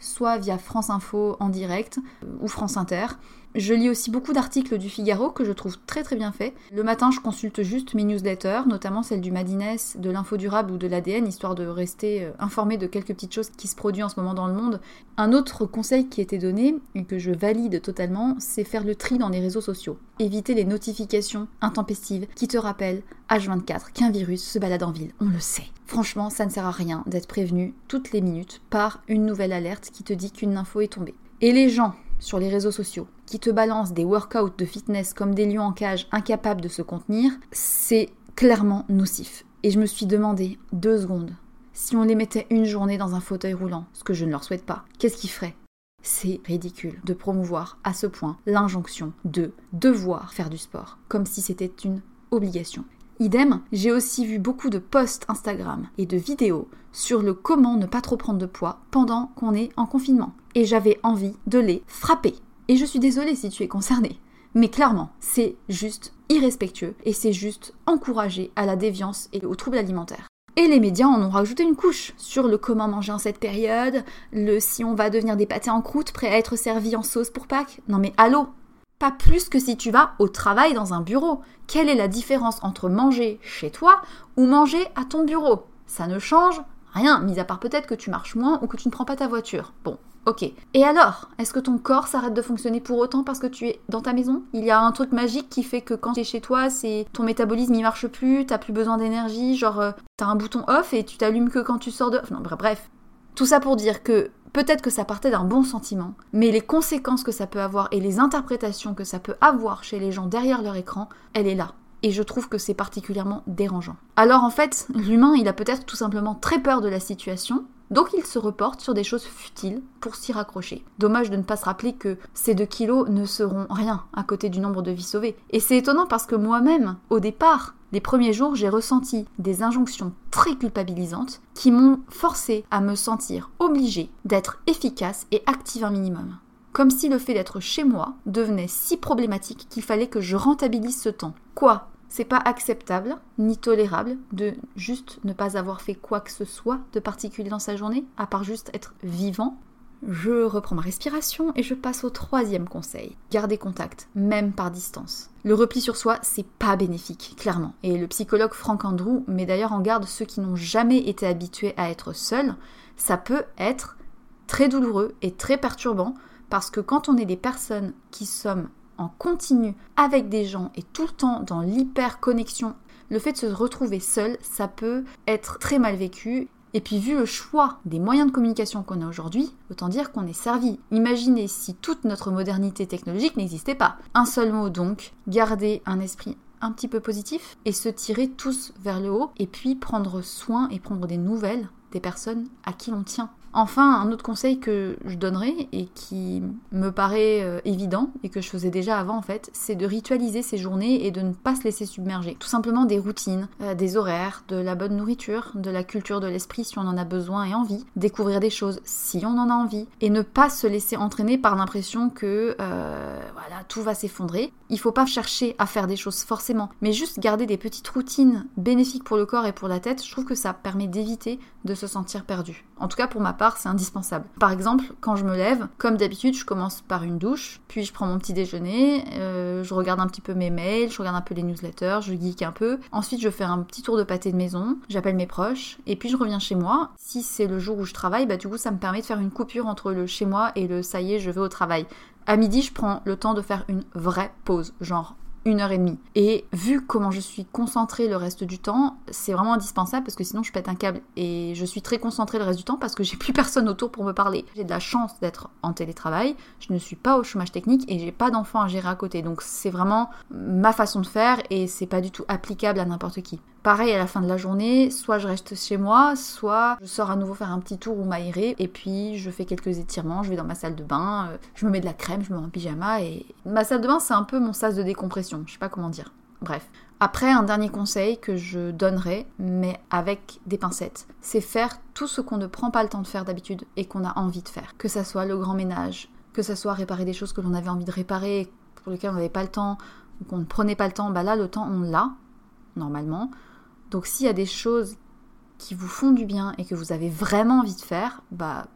soit 0.00 0.38
via 0.38 0.58
France 0.58 0.90
Info 0.90 1.36
en 1.40 1.48
direct 1.48 1.98
ou 2.40 2.46
France 2.46 2.76
Inter. 2.76 3.06
Je 3.56 3.74
lis 3.74 3.90
aussi 3.90 4.12
beaucoup 4.12 4.32
d'articles 4.32 4.78
du 4.78 4.88
Figaro 4.88 5.30
que 5.30 5.44
je 5.44 5.50
trouve 5.50 5.76
très 5.84 6.04
très 6.04 6.14
bien 6.14 6.30
faits. 6.30 6.54
Le 6.72 6.84
matin, 6.84 7.10
je 7.10 7.18
consulte 7.18 7.62
juste 7.62 7.94
mes 7.94 8.04
newsletters, 8.04 8.62
notamment 8.68 9.02
celle 9.02 9.20
du 9.20 9.32
Madines, 9.32 9.76
de 9.96 10.10
l'info 10.10 10.36
durable 10.36 10.70
ou 10.70 10.78
de 10.78 10.86
l'ADN, 10.86 11.26
histoire 11.26 11.56
de 11.56 11.66
rester 11.66 12.24
euh, 12.24 12.30
informé 12.38 12.76
de 12.76 12.86
quelques 12.86 13.08
petites 13.08 13.34
choses 13.34 13.50
qui 13.50 13.66
se 13.66 13.74
produisent 13.74 14.04
en 14.04 14.08
ce 14.08 14.20
moment 14.20 14.34
dans 14.34 14.46
le 14.46 14.54
monde. 14.54 14.80
Un 15.16 15.32
autre 15.32 15.66
conseil 15.66 16.06
qui 16.06 16.20
était 16.20 16.38
donné, 16.38 16.76
et 16.94 17.02
que 17.02 17.18
je 17.18 17.32
valide 17.32 17.82
totalement, 17.82 18.36
c'est 18.38 18.62
faire 18.62 18.84
le 18.84 18.94
tri 18.94 19.18
dans 19.18 19.28
les 19.28 19.40
réseaux 19.40 19.60
sociaux. 19.60 19.98
Éviter 20.20 20.54
les 20.54 20.64
notifications 20.64 21.48
intempestives 21.60 22.28
qui 22.36 22.46
te 22.46 22.56
rappellent 22.56 23.02
H24 23.30 23.92
qu'un 23.92 24.12
virus 24.12 24.44
se 24.44 24.60
balade 24.60 24.84
en 24.84 24.92
ville, 24.92 25.12
on 25.20 25.28
le 25.28 25.40
sait. 25.40 25.66
Franchement, 25.86 26.30
ça 26.30 26.46
ne 26.46 26.50
sert 26.50 26.66
à 26.66 26.70
rien 26.70 27.02
d'être 27.06 27.26
prévenu 27.26 27.74
toutes 27.88 28.12
les 28.12 28.20
minutes 28.20 28.62
par 28.70 29.02
une 29.08 29.26
nouvelle 29.26 29.52
alerte 29.52 29.90
qui 29.92 30.04
te 30.04 30.12
dit 30.12 30.30
qu'une 30.30 30.56
info 30.56 30.82
est 30.82 30.92
tombée. 30.92 31.14
Et 31.40 31.52
les 31.52 31.68
gens 31.68 31.94
sur 32.20 32.38
les 32.38 32.48
réseaux 32.48 32.70
sociaux 32.70 33.08
qui 33.26 33.40
te 33.40 33.50
balancent 33.50 33.92
des 33.92 34.04
workouts 34.04 34.50
de 34.56 34.64
fitness 34.64 35.12
comme 35.12 35.34
des 35.34 35.46
lions 35.46 35.64
en 35.64 35.72
cage 35.72 36.06
incapables 36.12 36.60
de 36.60 36.68
se 36.68 36.82
contenir, 36.82 37.32
c'est 37.50 38.10
clairement 38.36 38.84
nocif. 38.88 39.44
Et 39.64 39.70
je 39.70 39.80
me 39.80 39.86
suis 39.86 40.06
demandé 40.06 40.58
deux 40.72 41.00
secondes, 41.00 41.34
si 41.72 41.96
on 41.96 42.04
les 42.04 42.14
mettait 42.14 42.46
une 42.50 42.64
journée 42.64 42.98
dans 42.98 43.14
un 43.14 43.20
fauteuil 43.20 43.54
roulant, 43.54 43.86
ce 43.92 44.04
que 44.04 44.14
je 44.14 44.24
ne 44.24 44.30
leur 44.30 44.44
souhaite 44.44 44.64
pas, 44.64 44.84
qu'est-ce 44.98 45.16
qu'ils 45.16 45.30
feraient? 45.30 45.56
C'est 46.02 46.40
ridicule 46.46 47.00
de 47.04 47.12
promouvoir 47.12 47.78
à 47.84 47.92
ce 47.92 48.06
point 48.06 48.38
l'injonction 48.46 49.12
de 49.24 49.52
devoir 49.72 50.32
faire 50.32 50.50
du 50.50 50.58
sport, 50.58 50.98
comme 51.08 51.26
si 51.26 51.42
c'était 51.42 51.72
une 51.84 52.00
obligation. 52.30 52.84
Idem, 53.20 53.60
j'ai 53.70 53.92
aussi 53.92 54.24
vu 54.24 54.38
beaucoup 54.38 54.70
de 54.70 54.78
posts 54.78 55.26
Instagram 55.28 55.86
et 55.98 56.06
de 56.06 56.16
vidéos 56.16 56.68
sur 56.90 57.20
le 57.20 57.34
comment 57.34 57.76
ne 57.76 57.84
pas 57.84 58.00
trop 58.00 58.16
prendre 58.16 58.38
de 58.38 58.46
poids 58.46 58.80
pendant 58.90 59.30
qu'on 59.36 59.52
est 59.52 59.68
en 59.76 59.84
confinement. 59.84 60.32
Et 60.54 60.64
j'avais 60.64 60.98
envie 61.02 61.36
de 61.46 61.58
les 61.58 61.82
frapper. 61.86 62.34
Et 62.68 62.76
je 62.76 62.84
suis 62.86 62.98
désolée 62.98 63.34
si 63.34 63.50
tu 63.50 63.62
es 63.62 63.68
concerné. 63.68 64.18
Mais 64.54 64.70
clairement, 64.70 65.10
c'est 65.20 65.56
juste 65.68 66.14
irrespectueux 66.30 66.94
et 67.04 67.12
c'est 67.12 67.34
juste 67.34 67.74
encourager 67.84 68.52
à 68.56 68.64
la 68.64 68.74
déviance 68.74 69.28
et 69.34 69.44
aux 69.44 69.54
troubles 69.54 69.76
alimentaires. 69.76 70.26
Et 70.56 70.66
les 70.66 70.80
médias 70.80 71.06
en 71.06 71.22
ont 71.22 71.28
rajouté 71.28 71.62
une 71.62 71.76
couche 71.76 72.14
sur 72.16 72.48
le 72.48 72.56
comment 72.56 72.88
manger 72.88 73.12
en 73.12 73.18
cette 73.18 73.38
période, 73.38 74.02
le 74.32 74.60
si 74.60 74.82
on 74.82 74.94
va 74.94 75.10
devenir 75.10 75.36
des 75.36 75.46
pâtés 75.46 75.70
en 75.70 75.82
croûte 75.82 76.12
prêts 76.12 76.28
à 76.28 76.38
être 76.38 76.56
servis 76.56 76.96
en 76.96 77.02
sauce 77.02 77.30
pour 77.30 77.46
Pâques. 77.46 77.82
Non 77.86 77.98
mais 77.98 78.14
allô? 78.16 78.48
Pas 79.00 79.10
plus 79.10 79.48
que 79.48 79.58
si 79.58 79.78
tu 79.78 79.90
vas 79.90 80.12
au 80.18 80.28
travail 80.28 80.74
dans 80.74 80.92
un 80.92 81.00
bureau. 81.00 81.40
Quelle 81.66 81.88
est 81.88 81.94
la 81.94 82.06
différence 82.06 82.62
entre 82.62 82.90
manger 82.90 83.40
chez 83.42 83.70
toi 83.70 84.02
ou 84.36 84.44
manger 84.44 84.86
à 84.94 85.06
ton 85.06 85.24
bureau? 85.24 85.64
Ça 85.86 86.06
ne 86.06 86.18
change 86.18 86.60
rien, 86.92 87.20
mis 87.20 87.40
à 87.40 87.44
part 87.44 87.60
peut-être 87.60 87.86
que 87.86 87.94
tu 87.94 88.10
marches 88.10 88.34
moins 88.34 88.58
ou 88.60 88.66
que 88.66 88.76
tu 88.76 88.88
ne 88.88 88.92
prends 88.92 89.06
pas 89.06 89.16
ta 89.16 89.26
voiture. 89.26 89.72
Bon, 89.84 89.96
Ok. 90.26 90.44
Et 90.74 90.84
alors 90.84 91.30
Est-ce 91.38 91.54
que 91.54 91.60
ton 91.60 91.78
corps 91.78 92.08
s'arrête 92.08 92.34
de 92.34 92.42
fonctionner 92.42 92.80
pour 92.80 92.98
autant 92.98 93.24
parce 93.24 93.38
que 93.38 93.46
tu 93.46 93.68
es 93.68 93.80
dans 93.88 94.02
ta 94.02 94.12
maison? 94.12 94.42
Il 94.52 94.64
y 94.64 94.70
a 94.70 94.78
un 94.78 94.92
truc 94.92 95.12
magique 95.12 95.48
qui 95.48 95.62
fait 95.62 95.80
que 95.80 95.94
quand 95.94 96.12
tu 96.12 96.20
es 96.20 96.24
chez 96.24 96.42
toi, 96.42 96.68
c'est 96.68 97.06
ton 97.14 97.22
métabolisme 97.22 97.72
il 97.72 97.82
marche 97.82 98.06
plus, 98.06 98.44
t'as 98.44 98.58
plus 98.58 98.74
besoin 98.74 98.98
d'énergie, 98.98 99.56
genre 99.56 99.80
euh, 99.80 99.92
t'as 100.18 100.26
un 100.26 100.36
bouton 100.36 100.62
off 100.68 100.92
et 100.92 101.04
tu 101.04 101.16
t'allumes 101.16 101.48
que 101.48 101.60
quand 101.60 101.78
tu 101.78 101.90
sors 101.90 102.10
de. 102.10 102.20
Non, 102.30 102.40
bref. 102.42 102.90
Tout 103.34 103.46
ça 103.46 103.60
pour 103.60 103.76
dire 103.76 104.02
que 104.02 104.30
peut-être 104.52 104.82
que 104.82 104.90
ça 104.90 105.04
partait 105.04 105.30
d'un 105.30 105.44
bon 105.44 105.62
sentiment, 105.62 106.14
mais 106.32 106.50
les 106.50 106.60
conséquences 106.60 107.22
que 107.22 107.32
ça 107.32 107.46
peut 107.46 107.60
avoir 107.60 107.88
et 107.92 108.00
les 108.00 108.18
interprétations 108.18 108.94
que 108.94 109.04
ça 109.04 109.18
peut 109.18 109.36
avoir 109.40 109.84
chez 109.84 109.98
les 109.98 110.12
gens 110.12 110.26
derrière 110.26 110.62
leur 110.62 110.76
écran, 110.76 111.08
elle 111.34 111.46
est 111.46 111.54
là. 111.54 111.72
Et 112.02 112.12
je 112.12 112.22
trouve 112.22 112.48
que 112.48 112.58
c'est 112.58 112.74
particulièrement 112.74 113.42
dérangeant. 113.46 113.96
Alors 114.16 114.42
en 114.42 114.50
fait, 114.50 114.86
l'humain, 114.94 115.34
il 115.36 115.48
a 115.48 115.52
peut-être 115.52 115.84
tout 115.84 115.96
simplement 115.96 116.34
très 116.34 116.60
peur 116.60 116.80
de 116.80 116.88
la 116.88 117.00
situation, 117.00 117.64
donc 117.90 118.10
il 118.16 118.24
se 118.24 118.38
reporte 118.38 118.80
sur 118.80 118.94
des 118.94 119.04
choses 119.04 119.24
futiles 119.24 119.82
pour 120.00 120.14
s'y 120.14 120.32
raccrocher. 120.32 120.84
Dommage 120.98 121.30
de 121.30 121.36
ne 121.36 121.42
pas 121.42 121.56
se 121.56 121.64
rappeler 121.64 121.92
que 121.92 122.16
ces 122.34 122.54
2 122.54 122.64
kilos 122.64 123.08
ne 123.08 123.24
seront 123.24 123.66
rien 123.68 124.04
à 124.12 124.22
côté 124.22 124.48
du 124.48 124.60
nombre 124.60 124.82
de 124.82 124.92
vies 124.92 125.02
sauvées. 125.02 125.36
Et 125.50 125.60
c'est 125.60 125.76
étonnant 125.76 126.06
parce 126.06 126.26
que 126.26 126.36
moi-même, 126.36 126.96
au 127.10 127.20
départ, 127.20 127.74
les 127.92 128.00
premiers 128.00 128.32
jours, 128.32 128.54
j'ai 128.54 128.68
ressenti 128.68 129.26
des 129.38 129.62
injonctions 129.64 130.12
très 130.30 130.54
culpabilisantes 130.54 131.40
qui 131.54 131.72
m'ont 131.72 132.00
forcé 132.08 132.64
à 132.70 132.80
me 132.80 132.94
sentir 132.94 133.50
obligée 133.58 134.10
d'être 134.24 134.60
efficace 134.68 135.26
et 135.32 135.42
active 135.46 135.84
un 135.84 135.90
minimum. 135.90 136.36
Comme 136.72 136.90
si 136.90 137.08
le 137.08 137.18
fait 137.18 137.34
d'être 137.34 137.58
chez 137.58 137.82
moi 137.82 138.14
devenait 138.26 138.68
si 138.68 138.96
problématique 138.96 139.66
qu'il 139.68 139.82
fallait 139.82 140.06
que 140.06 140.20
je 140.20 140.36
rentabilise 140.36 141.00
ce 141.00 141.08
temps. 141.08 141.34
Quoi? 141.56 141.88
C'est 142.10 142.24
pas 142.24 142.42
acceptable 142.44 143.16
ni 143.38 143.56
tolérable 143.56 144.18
de 144.32 144.52
juste 144.76 145.20
ne 145.24 145.32
pas 145.32 145.56
avoir 145.56 145.80
fait 145.80 145.94
quoi 145.94 146.20
que 146.20 146.32
ce 146.32 146.44
soit 146.44 146.80
de 146.92 147.00
particulier 147.00 147.48
dans 147.48 147.60
sa 147.60 147.76
journée, 147.76 148.04
à 148.18 148.26
part 148.26 148.44
juste 148.44 148.70
être 148.74 148.94
vivant. 149.02 149.58
Je 150.06 150.42
reprends 150.42 150.74
ma 150.74 150.82
respiration 150.82 151.52
et 151.54 151.62
je 151.62 151.74
passe 151.74 152.04
au 152.04 152.10
troisième 152.10 152.68
conseil. 152.68 153.16
Garder 153.30 153.58
contact, 153.58 154.08
même 154.14 154.52
par 154.52 154.70
distance. 154.70 155.30
Le 155.44 155.54
repli 155.54 155.80
sur 155.80 155.96
soi, 155.96 156.18
c'est 156.22 156.46
pas 156.46 156.74
bénéfique, 156.74 157.36
clairement. 157.38 157.74
Et 157.82 157.96
le 157.96 158.08
psychologue 158.08 158.54
Frank 158.54 158.84
Andrew 158.84 159.22
met 159.28 159.46
d'ailleurs 159.46 159.72
en 159.72 159.80
garde 159.80 160.04
ceux 160.04 160.24
qui 160.24 160.40
n'ont 160.40 160.56
jamais 160.56 160.98
été 160.98 161.26
habitués 161.26 161.74
à 161.76 161.90
être 161.90 162.12
seuls. 162.12 162.56
Ça 162.96 163.18
peut 163.18 163.44
être 163.56 163.96
très 164.46 164.68
douloureux 164.68 165.14
et 165.22 165.32
très 165.32 165.58
perturbant 165.58 166.14
parce 166.48 166.70
que 166.70 166.80
quand 166.80 167.08
on 167.08 167.16
est 167.16 167.26
des 167.26 167.36
personnes 167.36 167.92
qui 168.10 168.26
sommes 168.26 168.68
en 169.00 169.08
continu 169.18 169.74
avec 169.96 170.28
des 170.28 170.44
gens 170.44 170.70
et 170.76 170.82
tout 170.82 171.02
le 171.02 171.08
temps 171.08 171.40
dans 171.40 171.62
l'hyper-connexion, 171.62 172.74
le 173.08 173.18
fait 173.18 173.32
de 173.32 173.38
se 173.38 173.46
retrouver 173.46 173.98
seul, 173.98 174.36
ça 174.42 174.68
peut 174.68 175.04
être 175.26 175.58
très 175.58 175.78
mal 175.78 175.96
vécu. 175.96 176.48
Et 176.72 176.80
puis 176.80 177.00
vu 177.00 177.16
le 177.16 177.24
choix 177.24 177.78
des 177.84 177.98
moyens 177.98 178.28
de 178.28 178.32
communication 178.32 178.84
qu'on 178.84 179.00
a 179.00 179.08
aujourd'hui, 179.08 179.52
autant 179.72 179.88
dire 179.88 180.12
qu'on 180.12 180.28
est 180.28 180.32
servi. 180.32 180.78
Imaginez 180.92 181.48
si 181.48 181.74
toute 181.74 182.04
notre 182.04 182.30
modernité 182.30 182.86
technologique 182.86 183.36
n'existait 183.36 183.74
pas. 183.74 183.96
Un 184.14 184.24
seul 184.24 184.52
mot 184.52 184.68
donc, 184.68 185.12
garder 185.26 185.82
un 185.86 185.98
esprit 185.98 186.36
un 186.60 186.70
petit 186.70 186.86
peu 186.86 187.00
positif 187.00 187.56
et 187.64 187.72
se 187.72 187.88
tirer 187.88 188.28
tous 188.28 188.72
vers 188.80 189.00
le 189.00 189.10
haut 189.10 189.30
et 189.38 189.46
puis 189.46 189.74
prendre 189.74 190.20
soin 190.20 190.68
et 190.68 190.78
prendre 190.78 191.08
des 191.08 191.16
nouvelles 191.16 191.68
des 191.90 192.00
personnes 192.00 192.46
à 192.64 192.72
qui 192.72 192.92
l'on 192.92 193.02
tient. 193.02 193.30
Enfin, 193.52 194.00
un 194.00 194.12
autre 194.12 194.22
conseil 194.22 194.60
que 194.60 194.96
je 195.04 195.16
donnerais 195.16 195.68
et 195.72 195.86
qui 195.86 196.42
me 196.70 196.90
paraît 196.90 197.42
euh, 197.42 197.60
évident 197.64 198.10
et 198.22 198.28
que 198.28 198.40
je 198.40 198.48
faisais 198.48 198.70
déjà 198.70 198.98
avant 198.98 199.16
en 199.16 199.22
fait, 199.22 199.50
c'est 199.52 199.74
de 199.74 199.86
ritualiser 199.86 200.42
ses 200.42 200.56
journées 200.56 201.04
et 201.04 201.10
de 201.10 201.20
ne 201.20 201.32
pas 201.32 201.56
se 201.56 201.64
laisser 201.64 201.84
submerger. 201.84 202.36
Tout 202.38 202.48
simplement 202.48 202.84
des 202.84 202.98
routines, 202.98 203.48
euh, 203.60 203.74
des 203.74 203.96
horaires, 203.96 204.44
de 204.48 204.56
la 204.56 204.76
bonne 204.76 204.96
nourriture, 204.96 205.50
de 205.54 205.70
la 205.70 205.82
culture 205.82 206.20
de 206.20 206.28
l'esprit 206.28 206.64
si 206.64 206.78
on 206.78 206.82
en 206.82 206.96
a 206.96 207.04
besoin 207.04 207.44
et 207.44 207.54
envie, 207.54 207.84
découvrir 207.96 208.38
des 208.38 208.50
choses 208.50 208.80
si 208.84 209.22
on 209.24 209.36
en 209.36 209.50
a 209.50 209.54
envie 209.54 209.88
et 210.00 210.10
ne 210.10 210.22
pas 210.22 210.48
se 210.48 210.68
laisser 210.68 210.96
entraîner 210.96 211.36
par 211.36 211.56
l'impression 211.56 212.08
que 212.08 212.56
euh, 212.60 213.20
voilà 213.32 213.64
tout 213.66 213.82
va 213.82 213.94
s'effondrer. 213.94 214.52
Il 214.68 214.78
faut 214.78 214.92
pas 214.92 215.06
chercher 215.06 215.56
à 215.58 215.66
faire 215.66 215.88
des 215.88 215.96
choses 215.96 216.22
forcément, 216.22 216.70
mais 216.80 216.92
juste 216.92 217.18
garder 217.18 217.46
des 217.46 217.56
petites 217.56 217.88
routines 217.88 218.46
bénéfiques 218.56 219.02
pour 219.02 219.16
le 219.16 219.26
corps 219.26 219.46
et 219.46 219.52
pour 219.52 219.66
la 219.66 219.80
tête. 219.80 220.04
Je 220.04 220.10
trouve 220.12 220.24
que 220.24 220.36
ça 220.36 220.52
permet 220.52 220.86
d'éviter 220.86 221.40
de 221.64 221.74
se 221.74 221.88
sentir 221.88 222.24
perdu. 222.24 222.64
En 222.78 222.86
tout 222.88 222.96
cas 222.96 223.08
pour 223.08 223.20
ma 223.20 223.32
c'est 223.56 223.68
indispensable. 223.68 224.26
Par 224.38 224.52
exemple, 224.52 224.84
quand 225.00 225.16
je 225.16 225.24
me 225.24 225.36
lève, 225.36 225.66
comme 225.78 225.96
d'habitude, 225.96 226.34
je 226.34 226.44
commence 226.44 226.82
par 226.82 227.04
une 227.04 227.18
douche, 227.18 227.60
puis 227.68 227.84
je 227.84 227.92
prends 227.92 228.06
mon 228.06 228.18
petit 228.18 228.32
déjeuner, 228.32 229.04
euh, 229.14 229.64
je 229.64 229.74
regarde 229.74 230.00
un 230.00 230.06
petit 230.06 230.20
peu 230.20 230.34
mes 230.34 230.50
mails, 230.50 230.90
je 230.90 230.98
regarde 230.98 231.16
un 231.16 231.22
peu 231.22 231.34
les 231.34 231.42
newsletters, 231.42 232.00
je 232.02 232.12
geek 232.12 232.42
un 232.42 232.52
peu. 232.52 232.78
Ensuite, 232.92 233.20
je 233.20 233.30
fais 233.30 233.44
un 233.44 233.58
petit 233.60 233.82
tour 233.82 233.96
de 233.96 234.02
pâté 234.02 234.30
de 234.32 234.36
maison, 234.36 234.76
j'appelle 234.88 235.16
mes 235.16 235.26
proches, 235.26 235.78
et 235.86 235.96
puis 235.96 236.08
je 236.08 236.16
reviens 236.16 236.38
chez 236.38 236.54
moi. 236.54 236.90
Si 236.96 237.22
c'est 237.22 237.46
le 237.46 237.58
jour 237.58 237.78
où 237.78 237.84
je 237.84 237.94
travaille, 237.94 238.26
bah 238.26 238.36
du 238.36 238.48
coup, 238.48 238.58
ça 238.58 238.70
me 238.70 238.78
permet 238.78 239.00
de 239.00 239.06
faire 239.06 239.20
une 239.20 239.30
coupure 239.30 239.66
entre 239.66 239.92
le 239.92 240.06
chez 240.06 240.26
moi 240.26 240.52
et 240.54 240.66
le 240.66 240.82
ça 240.82 241.00
y 241.00 241.14
est, 241.14 241.18
je 241.18 241.30
vais 241.30 241.40
au 241.40 241.48
travail. 241.48 241.86
À 242.26 242.36
midi, 242.36 242.62
je 242.62 242.72
prends 242.72 243.00
le 243.04 243.16
temps 243.16 243.34
de 243.34 243.42
faire 243.42 243.64
une 243.68 243.84
vraie 243.94 244.32
pause, 244.44 244.74
genre 244.80 245.16
une 245.44 245.60
heure 245.60 245.72
et 245.72 245.78
demie. 245.78 245.98
Et 246.14 246.44
vu 246.52 246.84
comment 246.84 247.10
je 247.10 247.20
suis 247.20 247.44
concentrée 247.44 248.08
le 248.08 248.16
reste 248.16 248.44
du 248.44 248.58
temps, 248.58 248.98
c'est 249.10 249.32
vraiment 249.32 249.54
indispensable 249.54 250.04
parce 250.04 250.16
que 250.16 250.24
sinon 250.24 250.42
je 250.42 250.52
pète 250.52 250.68
un 250.68 250.74
câble. 250.74 251.00
Et 251.16 251.54
je 251.54 251.64
suis 251.64 251.82
très 251.82 251.98
concentrée 251.98 252.38
le 252.38 252.44
reste 252.44 252.58
du 252.58 252.64
temps 252.64 252.76
parce 252.76 252.94
que 252.94 253.02
j'ai 253.02 253.16
plus 253.16 253.32
personne 253.32 253.68
autour 253.68 253.90
pour 253.90 254.04
me 254.04 254.12
parler. 254.12 254.44
J'ai 254.54 254.64
de 254.64 254.70
la 254.70 254.80
chance 254.80 255.18
d'être 255.20 255.48
en 255.62 255.72
télétravail, 255.72 256.36
je 256.60 256.72
ne 256.72 256.78
suis 256.78 256.96
pas 256.96 257.18
au 257.18 257.22
chômage 257.22 257.52
technique 257.52 257.90
et 257.90 257.98
j'ai 257.98 258.12
pas 258.12 258.30
d'enfants 258.30 258.60
à 258.60 258.68
gérer 258.68 258.88
à 258.88 258.94
côté. 258.94 259.22
Donc 259.22 259.42
c'est 259.42 259.70
vraiment 259.70 260.10
ma 260.30 260.72
façon 260.72 261.00
de 261.00 261.06
faire 261.06 261.38
et 261.50 261.66
c'est 261.66 261.86
pas 261.86 262.00
du 262.00 262.10
tout 262.10 262.24
applicable 262.28 262.80
à 262.80 262.84
n'importe 262.84 263.22
qui. 263.22 263.40
Pareil 263.62 263.92
à 263.92 263.98
la 263.98 264.06
fin 264.06 264.22
de 264.22 264.26
la 264.26 264.38
journée, 264.38 264.90
soit 264.90 265.18
je 265.18 265.28
reste 265.28 265.54
chez 265.54 265.76
moi, 265.76 266.16
soit 266.16 266.78
je 266.80 266.86
sors 266.86 267.10
à 267.10 267.16
nouveau 267.16 267.34
faire 267.34 267.50
un 267.50 267.58
petit 267.58 267.76
tour 267.76 267.98
ou 267.98 268.04
m'aérer 268.04 268.56
et 268.58 268.68
puis 268.68 269.18
je 269.18 269.30
fais 269.30 269.44
quelques 269.44 269.78
étirements, 269.78 270.22
je 270.22 270.30
vais 270.30 270.36
dans 270.36 270.44
ma 270.44 270.54
salle 270.54 270.74
de 270.74 270.82
bain, 270.82 271.28
euh, 271.30 271.36
je 271.54 271.66
me 271.66 271.70
mets 271.70 271.80
de 271.80 271.84
la 271.84 271.92
crème, 271.92 272.22
je 272.22 272.32
me 272.32 272.38
mets 272.38 272.46
en 272.46 272.48
pyjama 272.48 273.02
et 273.02 273.26
ma 273.44 273.64
salle 273.64 273.82
de 273.82 273.86
bain 273.86 274.00
c'est 274.00 274.14
un 274.14 274.22
peu 274.22 274.40
mon 274.40 274.54
sas 274.54 274.76
de 274.76 274.82
décompression, 274.82 275.42
je 275.46 275.52
sais 275.52 275.58
pas 275.58 275.68
comment 275.68 275.90
dire. 275.90 276.10
Bref. 276.40 276.66
Après, 277.00 277.30
un 277.30 277.42
dernier 277.42 277.68
conseil 277.68 278.18
que 278.18 278.36
je 278.36 278.70
donnerai, 278.70 279.26
mais 279.38 279.78
avec 279.90 280.40
des 280.46 280.58
pincettes, 280.58 281.06
c'est 281.20 281.40
faire 281.40 281.78
tout 281.94 282.06
ce 282.06 282.20
qu'on 282.20 282.36
ne 282.38 282.46
prend 282.46 282.70
pas 282.70 282.82
le 282.82 282.88
temps 282.88 283.02
de 283.02 283.06
faire 283.06 283.24
d'habitude 283.24 283.64
et 283.76 283.84
qu'on 283.84 284.04
a 284.04 284.18
envie 284.18 284.42
de 284.42 284.48
faire. 284.48 284.74
Que 284.78 284.88
ça 284.88 285.04
soit 285.04 285.24
le 285.24 285.36
grand 285.36 285.54
ménage, 285.54 286.10
que 286.32 286.42
ça 286.42 286.56
soit 286.56 286.74
réparer 286.74 287.04
des 287.04 287.12
choses 287.12 287.32
que 287.32 287.40
l'on 287.40 287.54
avait 287.54 287.68
envie 287.68 287.84
de 287.84 287.90
réparer, 287.90 288.50
pour 288.76 288.92
lesquelles 288.92 289.10
on 289.10 289.14
n'avait 289.14 289.28
pas 289.28 289.42
le 289.42 289.48
temps, 289.48 289.78
ou 290.20 290.24
qu'on 290.24 290.38
ne 290.38 290.44
prenait 290.44 290.76
pas 290.76 290.86
le 290.86 290.92
temps, 290.92 291.10
bah 291.10 291.22
là, 291.22 291.36
le 291.36 291.48
temps, 291.48 291.68
on 291.70 291.80
l'a, 291.80 292.10
normalement. 292.76 293.30
Donc 293.90 294.06
s'il 294.06 294.26
y 294.26 294.28
a 294.28 294.34
des 294.34 294.46
choses 294.46 294.96
qui 295.58 295.74
vous 295.74 295.88
font 295.88 296.12
du 296.12 296.24
bien 296.24 296.54
et 296.58 296.64
que 296.64 296.74
vous 296.74 296.92
avez 296.92 297.10
vraiment 297.10 297.60
envie 297.60 297.74
de 297.74 297.80
faire, 297.80 298.22
bah 298.30 298.68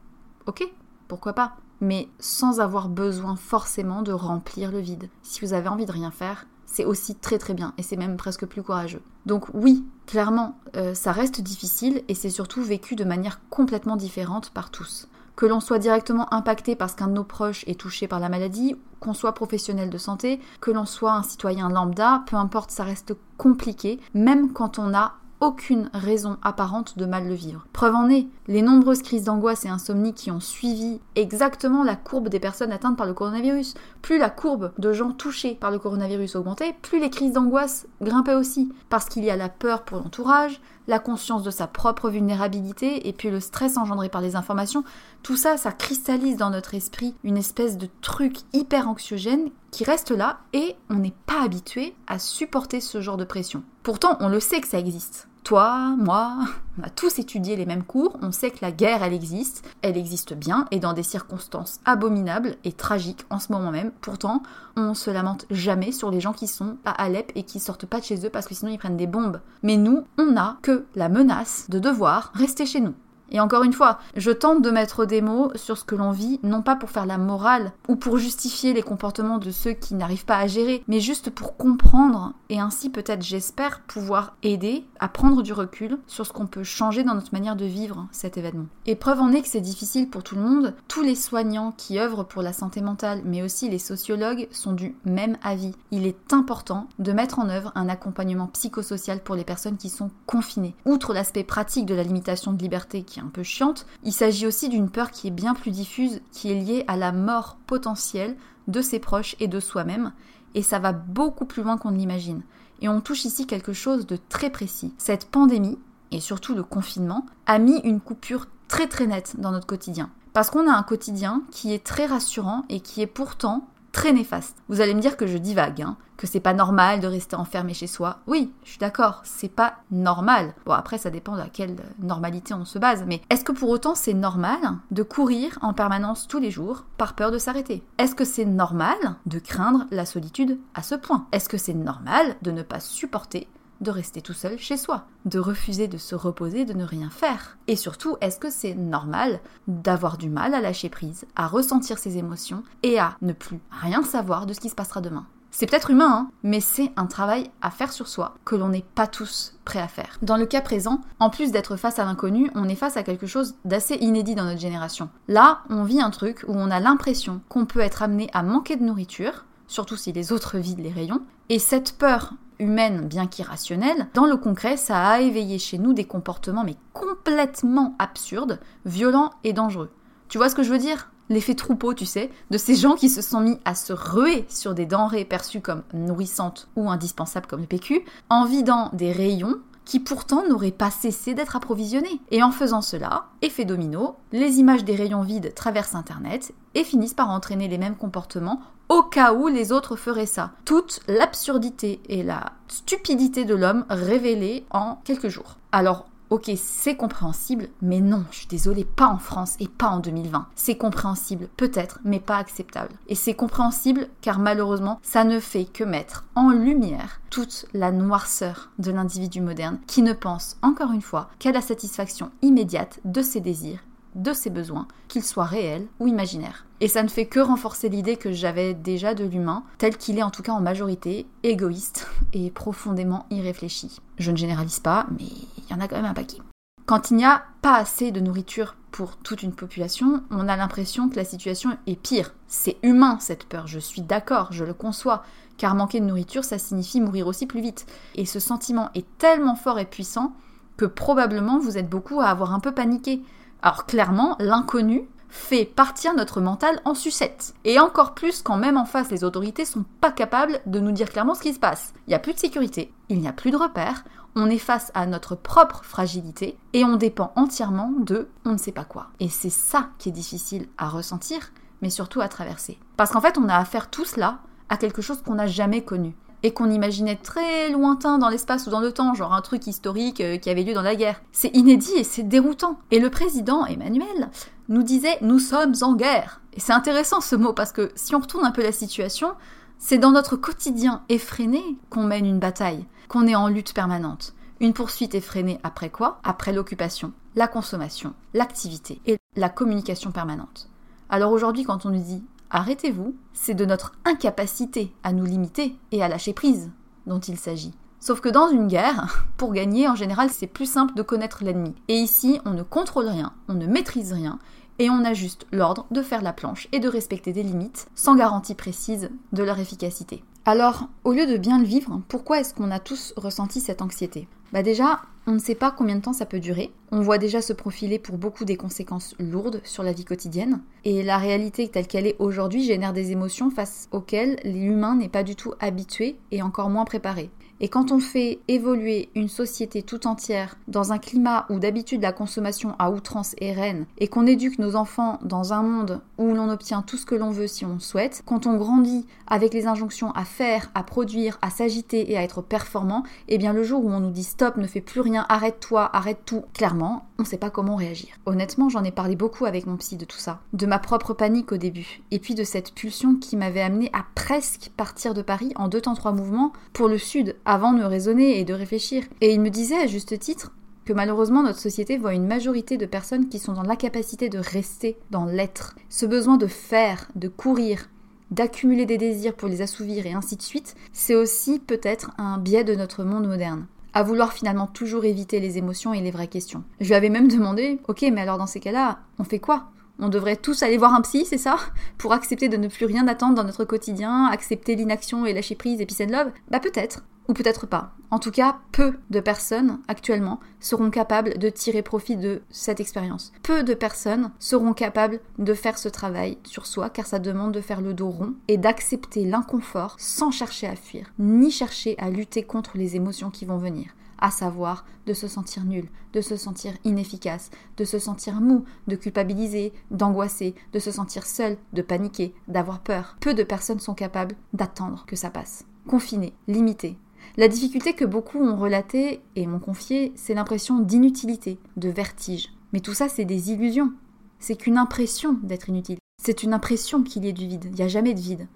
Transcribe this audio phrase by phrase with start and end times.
[0.47, 0.69] ok,
[1.09, 1.57] pourquoi pas.
[1.81, 5.09] Mais sans avoir besoin forcément de remplir le vide.
[5.23, 8.17] Si vous avez envie de rien faire, c'est aussi très très bien et c'est même
[8.17, 9.03] presque plus courageux.
[9.27, 14.51] Donc oui, clairement, euh, ça reste difficile et c'est surtout vécu de manière complètement différente
[14.51, 15.09] par tous.
[15.37, 18.77] Que l'on soit directement impacté parce qu'un de nos proches est touché par la maladie,
[19.01, 23.15] qu'on soit professionnel de santé, que l'on soit un citoyen lambda, peu importe, ça reste
[23.37, 27.67] compliqué, même quand on a aucune raison apparente de mal le vivre.
[27.73, 32.31] Preuve en est, les nombreuses crises d'angoisse et insomnie qui ont suivi exactement la courbe
[32.31, 33.75] des personnes atteintes par le coronavirus.
[34.01, 38.35] Plus la courbe de gens touchés par le coronavirus augmentait, plus les crises d'angoisse grimpaient
[38.35, 38.73] aussi.
[38.89, 43.13] Parce qu'il y a la peur pour l'entourage, la conscience de sa propre vulnérabilité et
[43.13, 44.85] puis le stress engendré par les informations,
[45.23, 50.11] tout ça, ça cristallise dans notre esprit une espèce de truc hyper anxiogène qui reste
[50.11, 53.63] là et on n'est pas habitué à supporter ce genre de pression.
[53.83, 55.29] Pourtant, on le sait que ça existe.
[55.45, 56.39] Toi, moi,
[56.79, 59.99] on a tous étudié les mêmes cours, on sait que la guerre, elle existe, elle
[59.99, 63.93] existe bien, et dans des circonstances abominables et tragiques en ce moment même.
[64.01, 64.43] Pourtant,
[64.75, 68.01] on se lamente jamais sur les gens qui sont à Alep et qui sortent pas
[68.01, 69.41] de chez eux parce que sinon ils prennent des bombes.
[69.63, 72.95] Mais nous, on n'a que la menace de devoir rester chez nous.
[73.35, 76.39] Et encore une fois, je tente de mettre des mots sur ce que l'on vit,
[76.45, 80.25] non pas pour faire la morale ou pour justifier les comportements de ceux qui n'arrivent
[80.25, 85.43] pas à gérer, mais juste pour comprendre et ainsi peut-être j'espère pouvoir aider à prendre
[85.43, 88.67] du recul sur ce qu'on peut changer dans notre manière de vivre cet événement.
[88.87, 91.99] Et preuve en est que c'est difficile pour tout le monde, tous les soignants qui
[91.99, 95.75] œuvrent pour la santé mentale, mais aussi les sociologues sont du même avis.
[95.91, 100.13] Il est important de mettre en œuvre un accompagnement psychosocial pour les personnes qui sont
[100.27, 100.77] confinées.
[100.85, 104.69] Outre l'aspect pratique de la limitation de liberté qui un peu chiante, il s'agit aussi
[104.69, 108.37] d'une peur qui est bien plus diffuse, qui est liée à la mort potentielle
[108.69, 110.13] de ses proches et de soi-même,
[110.55, 112.43] et ça va beaucoup plus loin qu'on ne l'imagine.
[112.81, 114.93] Et on touche ici quelque chose de très précis.
[114.99, 115.79] Cette pandémie,
[116.11, 120.11] et surtout le confinement, a mis une coupure très très nette dans notre quotidien.
[120.33, 124.59] Parce qu'on a un quotidien qui est très rassurant et qui est pourtant très néfaste.
[124.69, 127.73] Vous allez me dire que je divague, hein, que c'est pas normal de rester enfermé
[127.75, 128.19] chez soi.
[128.27, 130.53] Oui, je suis d'accord, c'est pas normal.
[130.67, 133.95] Bon, après, ça dépend de quelle normalité on se base, mais est-ce que pour autant
[133.95, 134.59] c'est normal
[134.91, 137.85] de courir en permanence tous les jours par peur de s'arrêter?
[137.99, 141.27] Est-ce que c'est normal de craindre la solitude à ce point?
[141.33, 143.47] Est-ce que c'est normal de ne pas supporter
[143.81, 147.59] de rester tout seul chez soi, de refuser de se reposer, de ne rien faire.
[147.67, 152.19] Et surtout, est-ce que c'est normal d'avoir du mal à lâcher prise, à ressentir ses
[152.19, 155.27] émotions et à ne plus rien savoir de ce qui se passera demain?
[155.57, 158.85] C'est peut-être humain, hein, mais c'est un travail à faire sur soi que l'on n'est
[158.97, 160.19] pas tous prêts à faire.
[160.21, 163.29] Dans le cas présent, en plus d'être face à l'inconnu, on est face à quelque
[163.29, 165.11] chose d'assez inédit dans notre génération.
[165.29, 168.75] Là, on vit un truc où on a l'impression qu'on peut être amené à manquer
[168.75, 172.35] de nourriture, surtout si les autres vident les rayons, et cette peur
[172.65, 177.95] humaine bien qu'irrationnelle, dans le concret, ça a éveillé chez nous des comportements mais complètement
[177.99, 179.91] absurdes, violents et dangereux.
[180.29, 181.11] Tu vois ce que je veux dire?
[181.31, 184.75] L'effet troupeau, tu sais, de ces gens qui se sont mis à se ruer sur
[184.75, 190.01] des denrées perçues comme nourrissantes ou indispensables comme le PQ, en vidant des rayons qui
[190.01, 192.21] pourtant n'auraient pas cessé d'être approvisionnés.
[192.31, 197.15] Et en faisant cela, effet domino, les images des rayons vides traversent Internet et finissent
[197.15, 200.53] par entraîner les mêmes comportements au cas où les autres feraient ça.
[200.65, 205.57] Toute l'absurdité et la stupidité de l'homme révélée en quelques jours.
[205.73, 210.01] Alors, Ok, c'est compréhensible, mais non, je suis désolée, pas en France et pas en
[210.01, 210.47] 2020.
[210.55, 212.95] C'est compréhensible, peut-être, mais pas acceptable.
[213.09, 218.71] Et c'est compréhensible car malheureusement, ça ne fait que mettre en lumière toute la noirceur
[218.79, 223.41] de l'individu moderne qui ne pense, encore une fois, qu'à la satisfaction immédiate de ses
[223.41, 223.81] désirs
[224.15, 226.67] de ses besoins, qu'ils soient réels ou imaginaires.
[226.85, 230.23] Et ça ne fait que renforcer l'idée que j'avais déjà de l'humain, tel qu'il est
[230.23, 234.03] en tout cas en majorité, égoïste et profondément irréfléchi.
[234.19, 236.43] Je ne généralise pas, mais il y en a quand même un paquet.
[236.85, 241.09] Quand il n'y a pas assez de nourriture pour toute une population, on a l'impression
[241.09, 242.35] que la situation est pire.
[242.49, 245.23] C'est humain cette peur, je suis d'accord, je le conçois,
[245.57, 247.87] car manquer de nourriture, ça signifie mourir aussi plus vite.
[248.15, 250.35] Et ce sentiment est tellement fort et puissant
[250.77, 253.23] que probablement vous êtes beaucoup à avoir un peu paniqué.
[253.63, 257.55] Alors clairement, l'inconnu fait partir notre mental en sucette.
[257.65, 261.11] Et encore plus quand même en face les autorités sont pas capables de nous dire
[261.11, 261.93] clairement ce qui se passe.
[262.07, 264.05] Il n'y a plus de sécurité, il n'y a plus de repères,
[264.37, 268.73] on est face à notre propre fragilité et on dépend entièrement de on ne sait
[268.73, 269.09] pas quoi.
[269.19, 271.51] Et c'est ça qui est difficile à ressentir,
[271.83, 272.79] mais surtout à traverser.
[272.97, 276.17] Parce qu'en fait, on a affaire tout cela à quelque chose qu'on n'a jamais connu
[276.45, 280.21] et qu'on imaginait très lointain dans l'espace ou dans le temps, genre un truc historique
[280.21, 281.23] euh, qui avait lieu dans la guerre.
[281.33, 282.79] C'est inédit et c'est déroutant.
[282.91, 284.29] Et le président Emmanuel
[284.69, 286.43] nous disait nous sommes en guerre.
[286.53, 289.33] Et c'est intéressant ce mot parce que si on retourne un peu la situation,
[289.79, 294.35] c'est dans notre quotidien effréné qu'on mène une bataille, qu'on est en lutte permanente.
[294.61, 296.21] Une poursuite effrénée après quoi?
[296.25, 300.69] Après l'occupation, la consommation, l'activité et la communication permanente.
[301.09, 302.23] Alors aujourd'hui, quand on nous dit
[302.55, 306.71] Arrêtez-vous, c'est de notre incapacité à nous limiter et à lâcher prise
[307.05, 307.75] dont il s'agit.
[307.99, 311.75] Sauf que dans une guerre, pour gagner, en général, c'est plus simple de connaître l'ennemi.
[311.89, 314.39] Et ici, on ne contrôle rien, on ne maîtrise rien,
[314.79, 318.15] et on a juste l'ordre de faire la planche et de respecter des limites, sans
[318.15, 320.23] garantie précise de leur efficacité.
[320.45, 324.29] Alors, au lieu de bien le vivre, pourquoi est-ce qu'on a tous ressenti cette anxiété?
[324.55, 326.71] Bah déjà, on ne sait pas combien de temps ça peut durer.
[326.93, 330.63] On voit déjà se profiler pour beaucoup des conséquences lourdes sur la vie quotidienne.
[330.85, 335.25] Et la réalité telle qu'elle est aujourd'hui génère des émotions face auxquelles l'humain n'est pas
[335.25, 337.31] du tout habitué et encore moins préparé.
[337.61, 342.13] Et quand on fait évoluer une société tout entière dans un climat où d'habitude la
[342.13, 346.51] consommation à outrance est reine, et qu'on éduque nos enfants dans un monde où l'on
[346.51, 350.11] obtient tout ce que l'on veut si on souhaite, quand on grandit avec les injonctions
[350.13, 353.91] à faire, à produire, à s'agiter et à être performant, eh bien le jour où
[353.91, 357.39] on nous dit stop, ne fais plus rien, arrête-toi, arrête tout, clairement, on ne sait
[357.39, 358.09] pas comment réagir.
[358.27, 361.53] Honnêtement, j'en ai parlé beaucoup avec mon psy de tout ça, de ma propre panique
[361.53, 365.53] au début, et puis de cette pulsion qui m'avait amené à presque partir de Paris
[365.57, 369.05] en deux temps trois mouvements pour le sud, avant de raisonner et de réfléchir.
[369.21, 370.53] Et il me disait à juste titre
[370.85, 374.99] que malheureusement notre société voit une majorité de personnes qui sont dans l'incapacité de rester
[375.11, 375.75] dans l'être.
[375.89, 377.89] Ce besoin de faire, de courir,
[378.31, 382.65] d'accumuler des désirs pour les assouvir et ainsi de suite, c'est aussi peut-être un biais
[382.65, 386.65] de notre monde moderne à vouloir finalement toujours éviter les émotions et les vraies questions.
[386.81, 389.67] Je lui avais même demandé, ok, mais alors dans ces cas-là, on fait quoi?
[390.01, 391.57] On devrait tous aller voir un psy, c'est ça?
[391.97, 395.81] Pour accepter de ne plus rien attendre dans notre quotidien, accepter l'inaction et lâcher prise
[395.81, 396.33] et peace and love?
[396.51, 397.05] Bah peut-être.
[397.29, 397.95] Ou peut-être pas.
[398.11, 403.33] En tout cas, peu de personnes actuellement seront capables de tirer profit de cette expérience.
[403.43, 407.61] Peu de personnes seront capables de faire ce travail sur soi car ça demande de
[407.61, 412.43] faire le dos rond et d'accepter l'inconfort sans chercher à fuir, ni chercher à lutter
[412.43, 416.73] contre les émotions qui vont venir à savoir de se sentir nul, de se sentir
[416.85, 422.81] inefficace, de se sentir mou, de culpabiliser, d'angoisser, de se sentir seul, de paniquer, d'avoir
[422.81, 423.17] peur.
[423.21, 425.67] Peu de personnes sont capables d'attendre que ça passe.
[425.87, 426.97] Confiné, limité,
[427.37, 432.51] la difficulté que beaucoup ont relatée et m'ont confiée, c'est l'impression d'inutilité, de vertige.
[432.73, 433.93] Mais tout ça, c'est des illusions.
[434.39, 435.99] C'est qu'une impression d'être inutile.
[436.23, 437.67] C'est une impression qu'il y ait du vide.
[437.71, 438.47] Il n'y a jamais de vide.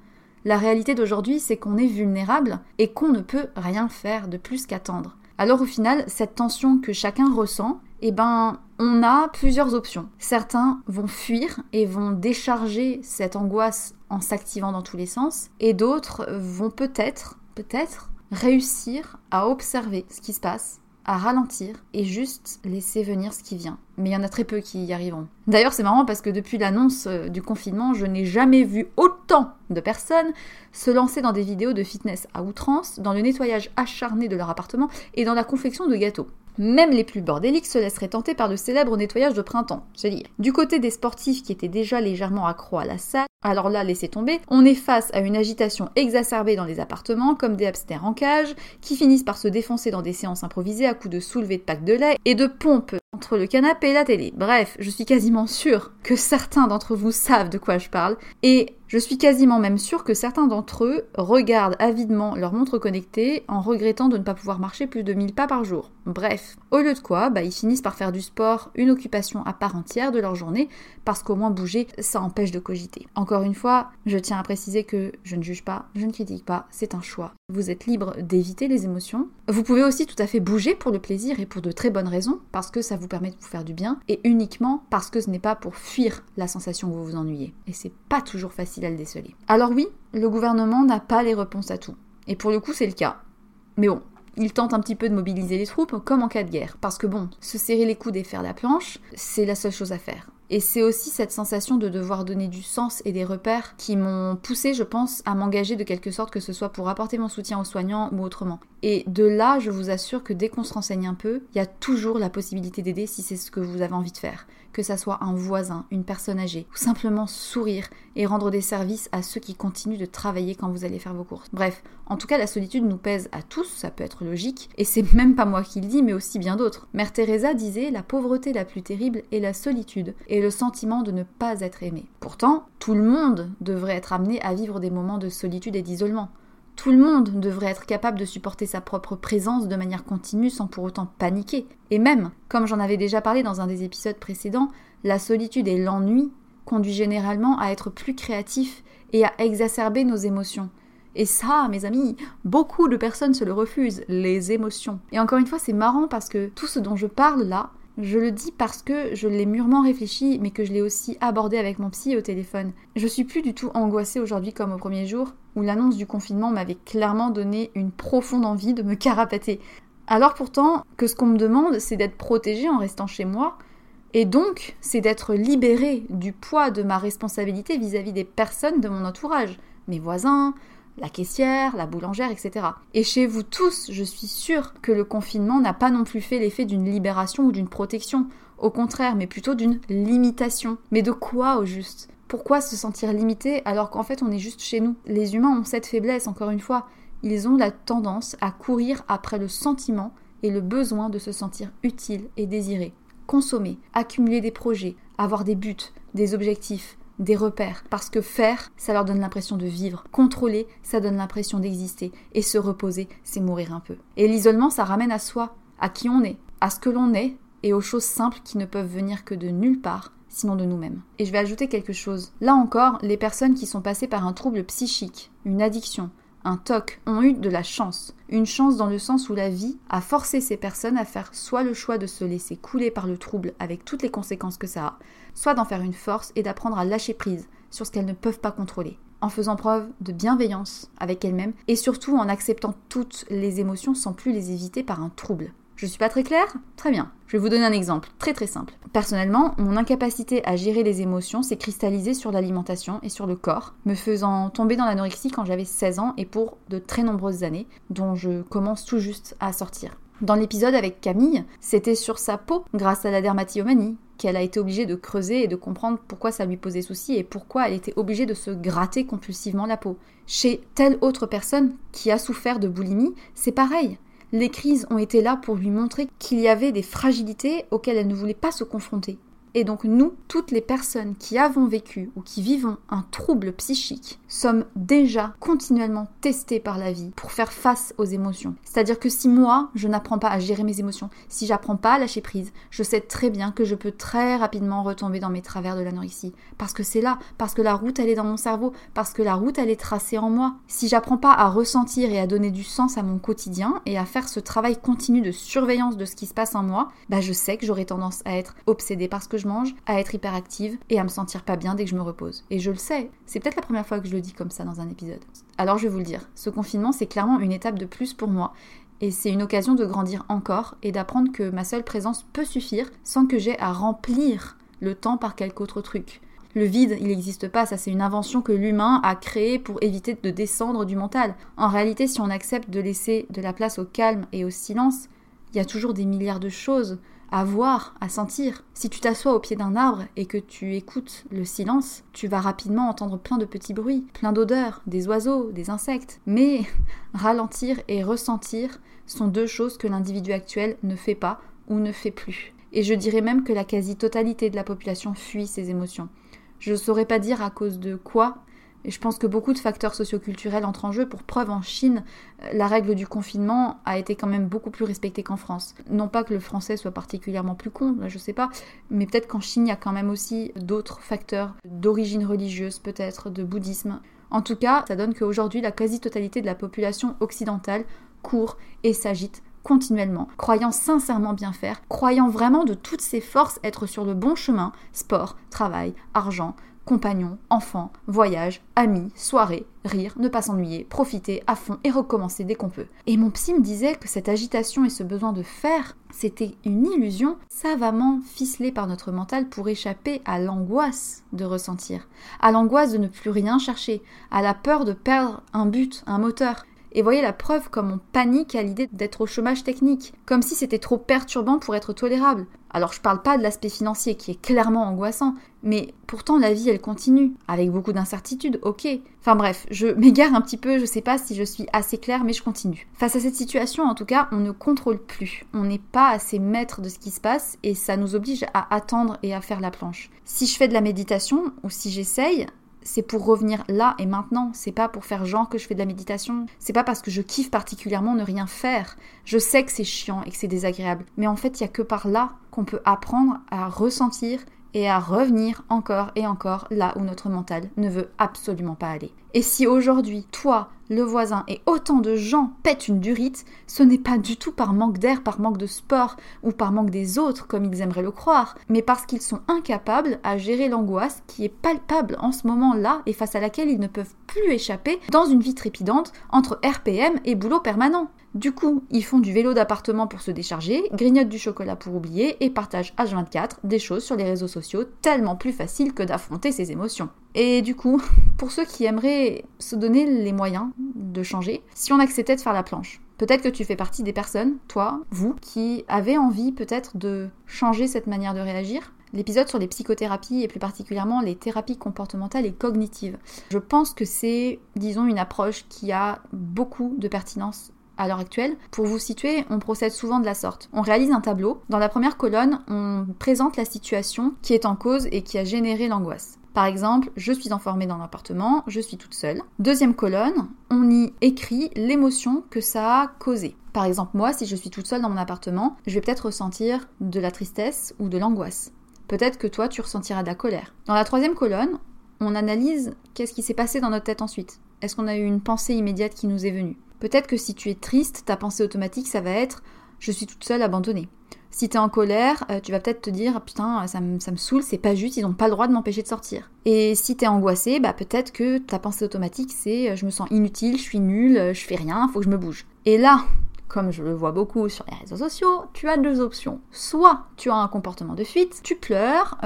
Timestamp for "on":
8.78-9.02, 44.48-44.64, 194.22-194.30, 216.08-216.22, 332.20-332.30, 407.92-408.00, 424.32-424.36, 425.54-425.64, 481.92-481.98, 499.50-499.58, 500.72-500.80, 502.68-503.06, 510.70-510.90, 522.20-522.34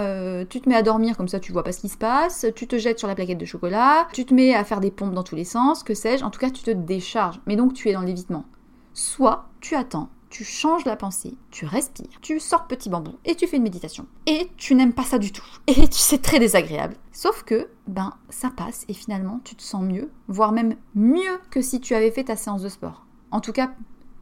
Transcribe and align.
tu 0.48 0.60
te 0.60 0.68
mets 0.68 0.76
à 0.76 0.82
dormir 0.82 1.16
comme 1.16 1.28
ça 1.28 1.40
tu 1.40 1.52
vois 1.52 1.64
pas 1.64 1.72
ce 1.72 1.80
qui 1.80 1.88
se 1.88 1.98
passe, 1.98 2.46
tu 2.54 2.66
te 2.66 2.78
jettes 2.78 2.98
sur 2.98 3.08
la 3.08 3.14
plaquette 3.14 3.38
de 3.38 3.44
chocolat, 3.44 4.08
tu 4.12 4.24
te 4.24 4.32
mets 4.32 4.54
à 4.54 4.64
faire 4.64 4.80
des 4.80 4.90
pompes 4.90 5.14
dans 5.14 5.24
tous 5.24 5.36
les 5.36 5.44
sens, 5.44 5.82
que 5.82 5.94
sais-je, 5.94 6.24
en 6.24 6.30
tout 6.30 6.40
cas 6.40 6.50
tu 6.50 6.62
te 6.62 6.70
décharges. 6.70 7.40
Mais 7.46 7.56
donc 7.56 7.74
tu 7.74 7.88
es 7.88 7.92
dans 7.92 8.02
l'évitement. 8.02 8.44
Soit 8.94 9.48
tu 9.60 9.74
attends 9.74 10.08
tu 10.32 10.44
changes 10.44 10.86
la 10.86 10.96
pensée, 10.96 11.34
tu 11.50 11.66
respires, 11.66 12.18
tu 12.22 12.40
sors 12.40 12.66
petit 12.66 12.88
bambou 12.88 13.12
et 13.26 13.34
tu 13.34 13.46
fais 13.46 13.58
une 13.58 13.64
méditation. 13.64 14.06
Et 14.24 14.50
tu 14.56 14.74
n'aimes 14.74 14.94
pas 14.94 15.04
ça 15.04 15.18
du 15.18 15.30
tout. 15.30 15.44
Et 15.66 15.74
tu 15.74 15.98
c'est 15.98 16.22
très 16.22 16.38
désagréable. 16.38 16.96
Sauf 17.12 17.42
que, 17.42 17.68
ben, 17.86 18.14
ça 18.30 18.48
passe 18.48 18.86
et 18.88 18.94
finalement 18.94 19.40
tu 19.44 19.54
te 19.54 19.62
sens 19.62 19.84
mieux, 19.84 20.10
voire 20.28 20.52
même 20.52 20.76
mieux 20.94 21.38
que 21.50 21.60
si 21.60 21.82
tu 21.82 21.94
avais 21.94 22.10
fait 22.10 22.24
ta 22.24 22.36
séance 22.36 22.62
de 22.62 22.70
sport. 22.70 23.04
En 23.30 23.40
tout 23.40 23.52
cas, 23.52 23.72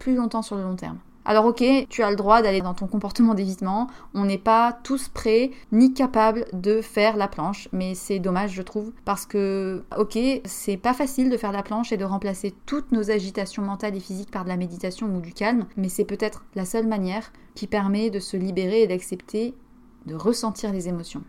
plus 0.01 0.17
longtemps 0.17 0.43
sur 0.43 0.57
le 0.57 0.65
long 0.65 0.75
terme. 0.75 0.99
Alors 1.27 1.45
ok, 1.45 1.63
tu 1.91 2.03
as 2.03 2.11
le 2.11 2.17
droit 2.17 2.41
d'aller 2.41 2.63
dans 2.63 2.73
ton 2.73 2.87
comportement 2.87 3.35
d'évitement, 3.35 3.89
on 4.15 4.25
n'est 4.25 4.39
pas 4.39 4.73
tous 4.83 5.09
prêts 5.09 5.51
ni 5.71 5.93
capables 5.93 6.47
de 6.55 6.81
faire 6.81 7.17
la 7.17 7.29
planche, 7.29 7.69
mais 7.73 7.95
c'est 7.95 8.19
dommage 8.19 8.53
je 8.53 8.63
trouve, 8.63 8.91
parce 9.05 9.27
que 9.27 9.85
ok, 9.99 10.19
c'est 10.47 10.79
pas 10.79 10.95
facile 10.95 11.29
de 11.29 11.37
faire 11.37 11.53
la 11.53 11.63
planche 11.63 11.93
et 11.93 11.99
de 11.99 12.05
remplacer 12.07 12.55
toutes 12.65 12.91
nos 12.91 13.11
agitations 13.11 13.63
mentales 13.63 13.95
et 13.95 14.01
physiques 14.01 14.31
par 14.31 14.45
de 14.45 14.49
la 14.49 14.57
méditation 14.57 15.15
ou 15.15 15.21
du 15.21 15.35
calme, 15.35 15.67
mais 15.77 15.91
c'est 15.91 16.07
peut-être 16.07 16.45
la 16.55 16.65
seule 16.65 16.89
manière 16.89 17.31
qui 17.55 17.67
permet 17.67 18.09
de 18.09 18.19
se 18.19 18.39
libérer 18.39 18.83
et 18.83 18.87
d'accepter 18.87 19.55
de 20.07 20.15
ressentir 20.15 20.73
les 20.73 20.89
émotions. 20.89 21.23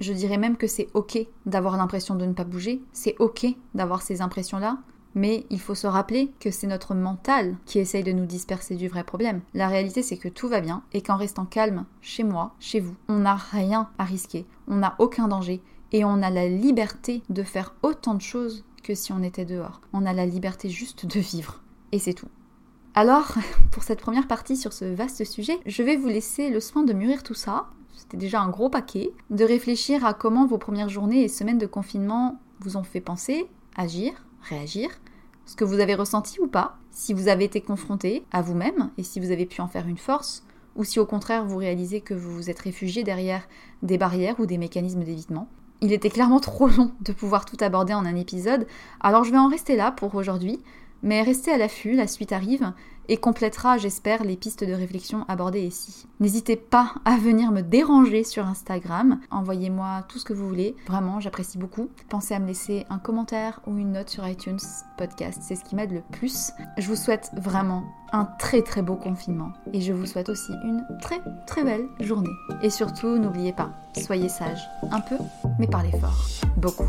Je 0.00 0.14
dirais 0.14 0.38
même 0.38 0.56
que 0.56 0.66
c'est 0.66 0.88
ok 0.94 1.18
d'avoir 1.46 1.76
l'impression 1.76 2.14
de 2.14 2.24
ne 2.24 2.32
pas 2.32 2.44
bouger, 2.44 2.82
c'est 2.92 3.14
ok 3.20 3.46
d'avoir 3.74 4.02
ces 4.02 4.22
impressions-là, 4.22 4.78
mais 5.14 5.46
il 5.50 5.60
faut 5.60 5.74
se 5.74 5.86
rappeler 5.86 6.32
que 6.40 6.50
c'est 6.50 6.66
notre 6.66 6.94
mental 6.94 7.56
qui 7.66 7.78
essaye 7.78 8.02
de 8.02 8.12
nous 8.12 8.26
disperser 8.26 8.76
du 8.76 8.88
vrai 8.88 9.04
problème. 9.04 9.40
La 9.54 9.68
réalité, 9.68 10.02
c'est 10.02 10.16
que 10.16 10.28
tout 10.28 10.48
va 10.48 10.60
bien 10.60 10.82
et 10.92 11.02
qu'en 11.02 11.16
restant 11.16 11.44
calme, 11.44 11.84
chez 12.00 12.24
moi, 12.24 12.54
chez 12.58 12.80
vous, 12.80 12.94
on 13.08 13.20
n'a 13.20 13.36
rien 13.36 13.88
à 13.98 14.04
risquer, 14.04 14.46
on 14.68 14.76
n'a 14.76 14.94
aucun 14.98 15.28
danger 15.28 15.62
et 15.92 16.04
on 16.04 16.22
a 16.22 16.30
la 16.30 16.48
liberté 16.48 17.22
de 17.28 17.42
faire 17.42 17.74
autant 17.82 18.14
de 18.14 18.20
choses 18.20 18.64
que 18.82 18.94
si 18.94 19.12
on 19.12 19.22
était 19.22 19.44
dehors. 19.44 19.80
On 19.92 20.06
a 20.06 20.12
la 20.12 20.26
liberté 20.26 20.68
juste 20.68 21.06
de 21.06 21.20
vivre. 21.20 21.62
Et 21.92 21.98
c'est 21.98 22.14
tout. 22.14 22.28
Alors, 22.94 23.34
pour 23.70 23.82
cette 23.82 24.00
première 24.00 24.28
partie 24.28 24.56
sur 24.56 24.72
ce 24.72 24.84
vaste 24.84 25.24
sujet, 25.24 25.58
je 25.66 25.82
vais 25.82 25.96
vous 25.96 26.08
laisser 26.08 26.50
le 26.50 26.60
soin 26.60 26.82
de 26.82 26.92
mûrir 26.92 27.22
tout 27.22 27.34
ça. 27.34 27.66
C'était 27.96 28.16
déjà 28.16 28.40
un 28.40 28.48
gros 28.48 28.68
paquet. 28.68 29.10
De 29.30 29.44
réfléchir 29.44 30.04
à 30.04 30.14
comment 30.14 30.46
vos 30.46 30.58
premières 30.58 30.88
journées 30.88 31.22
et 31.22 31.28
semaines 31.28 31.58
de 31.58 31.66
confinement 31.66 32.40
vous 32.60 32.76
ont 32.76 32.82
fait 32.82 33.00
penser, 33.00 33.46
agir, 33.76 34.12
réagir, 34.42 34.90
ce 35.46 35.56
que 35.56 35.64
vous 35.64 35.80
avez 35.80 35.94
ressenti 35.94 36.40
ou 36.40 36.46
pas, 36.46 36.76
si 36.90 37.12
vous 37.12 37.28
avez 37.28 37.44
été 37.44 37.60
confronté 37.60 38.24
à 38.32 38.42
vous-même 38.42 38.90
et 38.98 39.02
si 39.02 39.20
vous 39.20 39.30
avez 39.30 39.46
pu 39.46 39.60
en 39.60 39.68
faire 39.68 39.86
une 39.86 39.98
force, 39.98 40.44
ou 40.76 40.84
si 40.84 40.98
au 40.98 41.06
contraire 41.06 41.44
vous 41.44 41.56
réalisez 41.56 42.00
que 42.00 42.14
vous 42.14 42.34
vous 42.34 42.50
êtes 42.50 42.58
réfugié 42.58 43.04
derrière 43.04 43.46
des 43.82 43.98
barrières 43.98 44.40
ou 44.40 44.46
des 44.46 44.58
mécanismes 44.58 45.04
d'évitement. 45.04 45.48
Il 45.80 45.92
était 45.92 46.10
clairement 46.10 46.40
trop 46.40 46.66
long 46.66 46.92
de 47.00 47.12
pouvoir 47.12 47.44
tout 47.44 47.58
aborder 47.60 47.94
en 47.94 48.06
un 48.06 48.16
épisode, 48.16 48.66
alors 49.00 49.24
je 49.24 49.30
vais 49.30 49.38
en 49.38 49.48
rester 49.48 49.76
là 49.76 49.92
pour 49.92 50.14
aujourd'hui, 50.14 50.60
mais 51.04 51.22
restez 51.22 51.52
à 51.52 51.58
l'affût, 51.58 51.92
la 51.92 52.08
suite 52.08 52.32
arrive, 52.32 52.72
et 53.08 53.18
complétera, 53.18 53.76
j'espère, 53.76 54.24
les 54.24 54.36
pistes 54.36 54.64
de 54.64 54.72
réflexion 54.72 55.24
abordées 55.28 55.66
ici. 55.66 56.06
N'hésitez 56.20 56.56
pas 56.56 56.94
à 57.04 57.16
venir 57.18 57.52
me 57.52 57.60
déranger 57.60 58.24
sur 58.24 58.46
Instagram. 58.46 59.20
Envoyez-moi 59.30 60.04
tout 60.08 60.18
ce 60.18 60.24
que 60.24 60.32
vous 60.32 60.48
voulez. 60.48 60.74
Vraiment, 60.86 61.20
j'apprécie 61.20 61.58
beaucoup. 61.58 61.90
Pensez 62.08 62.32
à 62.34 62.38
me 62.38 62.46
laisser 62.46 62.86
un 62.88 62.98
commentaire 62.98 63.60
ou 63.66 63.76
une 63.76 63.92
note 63.92 64.08
sur 64.08 64.26
iTunes 64.26 64.58
Podcast. 64.96 65.40
C'est 65.42 65.54
ce 65.54 65.64
qui 65.64 65.76
m'aide 65.76 65.92
le 65.92 66.02
plus. 66.12 66.50
Je 66.78 66.88
vous 66.88 66.96
souhaite 66.96 67.30
vraiment 67.36 67.84
un 68.12 68.24
très 68.38 68.62
très 68.62 68.80
beau 68.80 68.96
confinement. 68.96 69.52
Et 69.74 69.82
je 69.82 69.92
vous 69.92 70.06
souhaite 70.06 70.30
aussi 70.30 70.52
une 70.64 70.82
très 71.02 71.20
très 71.46 71.62
belle 71.62 71.86
journée. 72.00 72.30
Et 72.62 72.70
surtout, 72.70 73.18
n'oubliez 73.18 73.52
pas, 73.52 73.70
soyez 74.00 74.30
sages. 74.30 74.66
Un 74.90 75.00
peu, 75.00 75.16
mais 75.58 75.66
parlez 75.66 75.92
fort. 76.00 76.24
Beaucoup. 76.56 76.88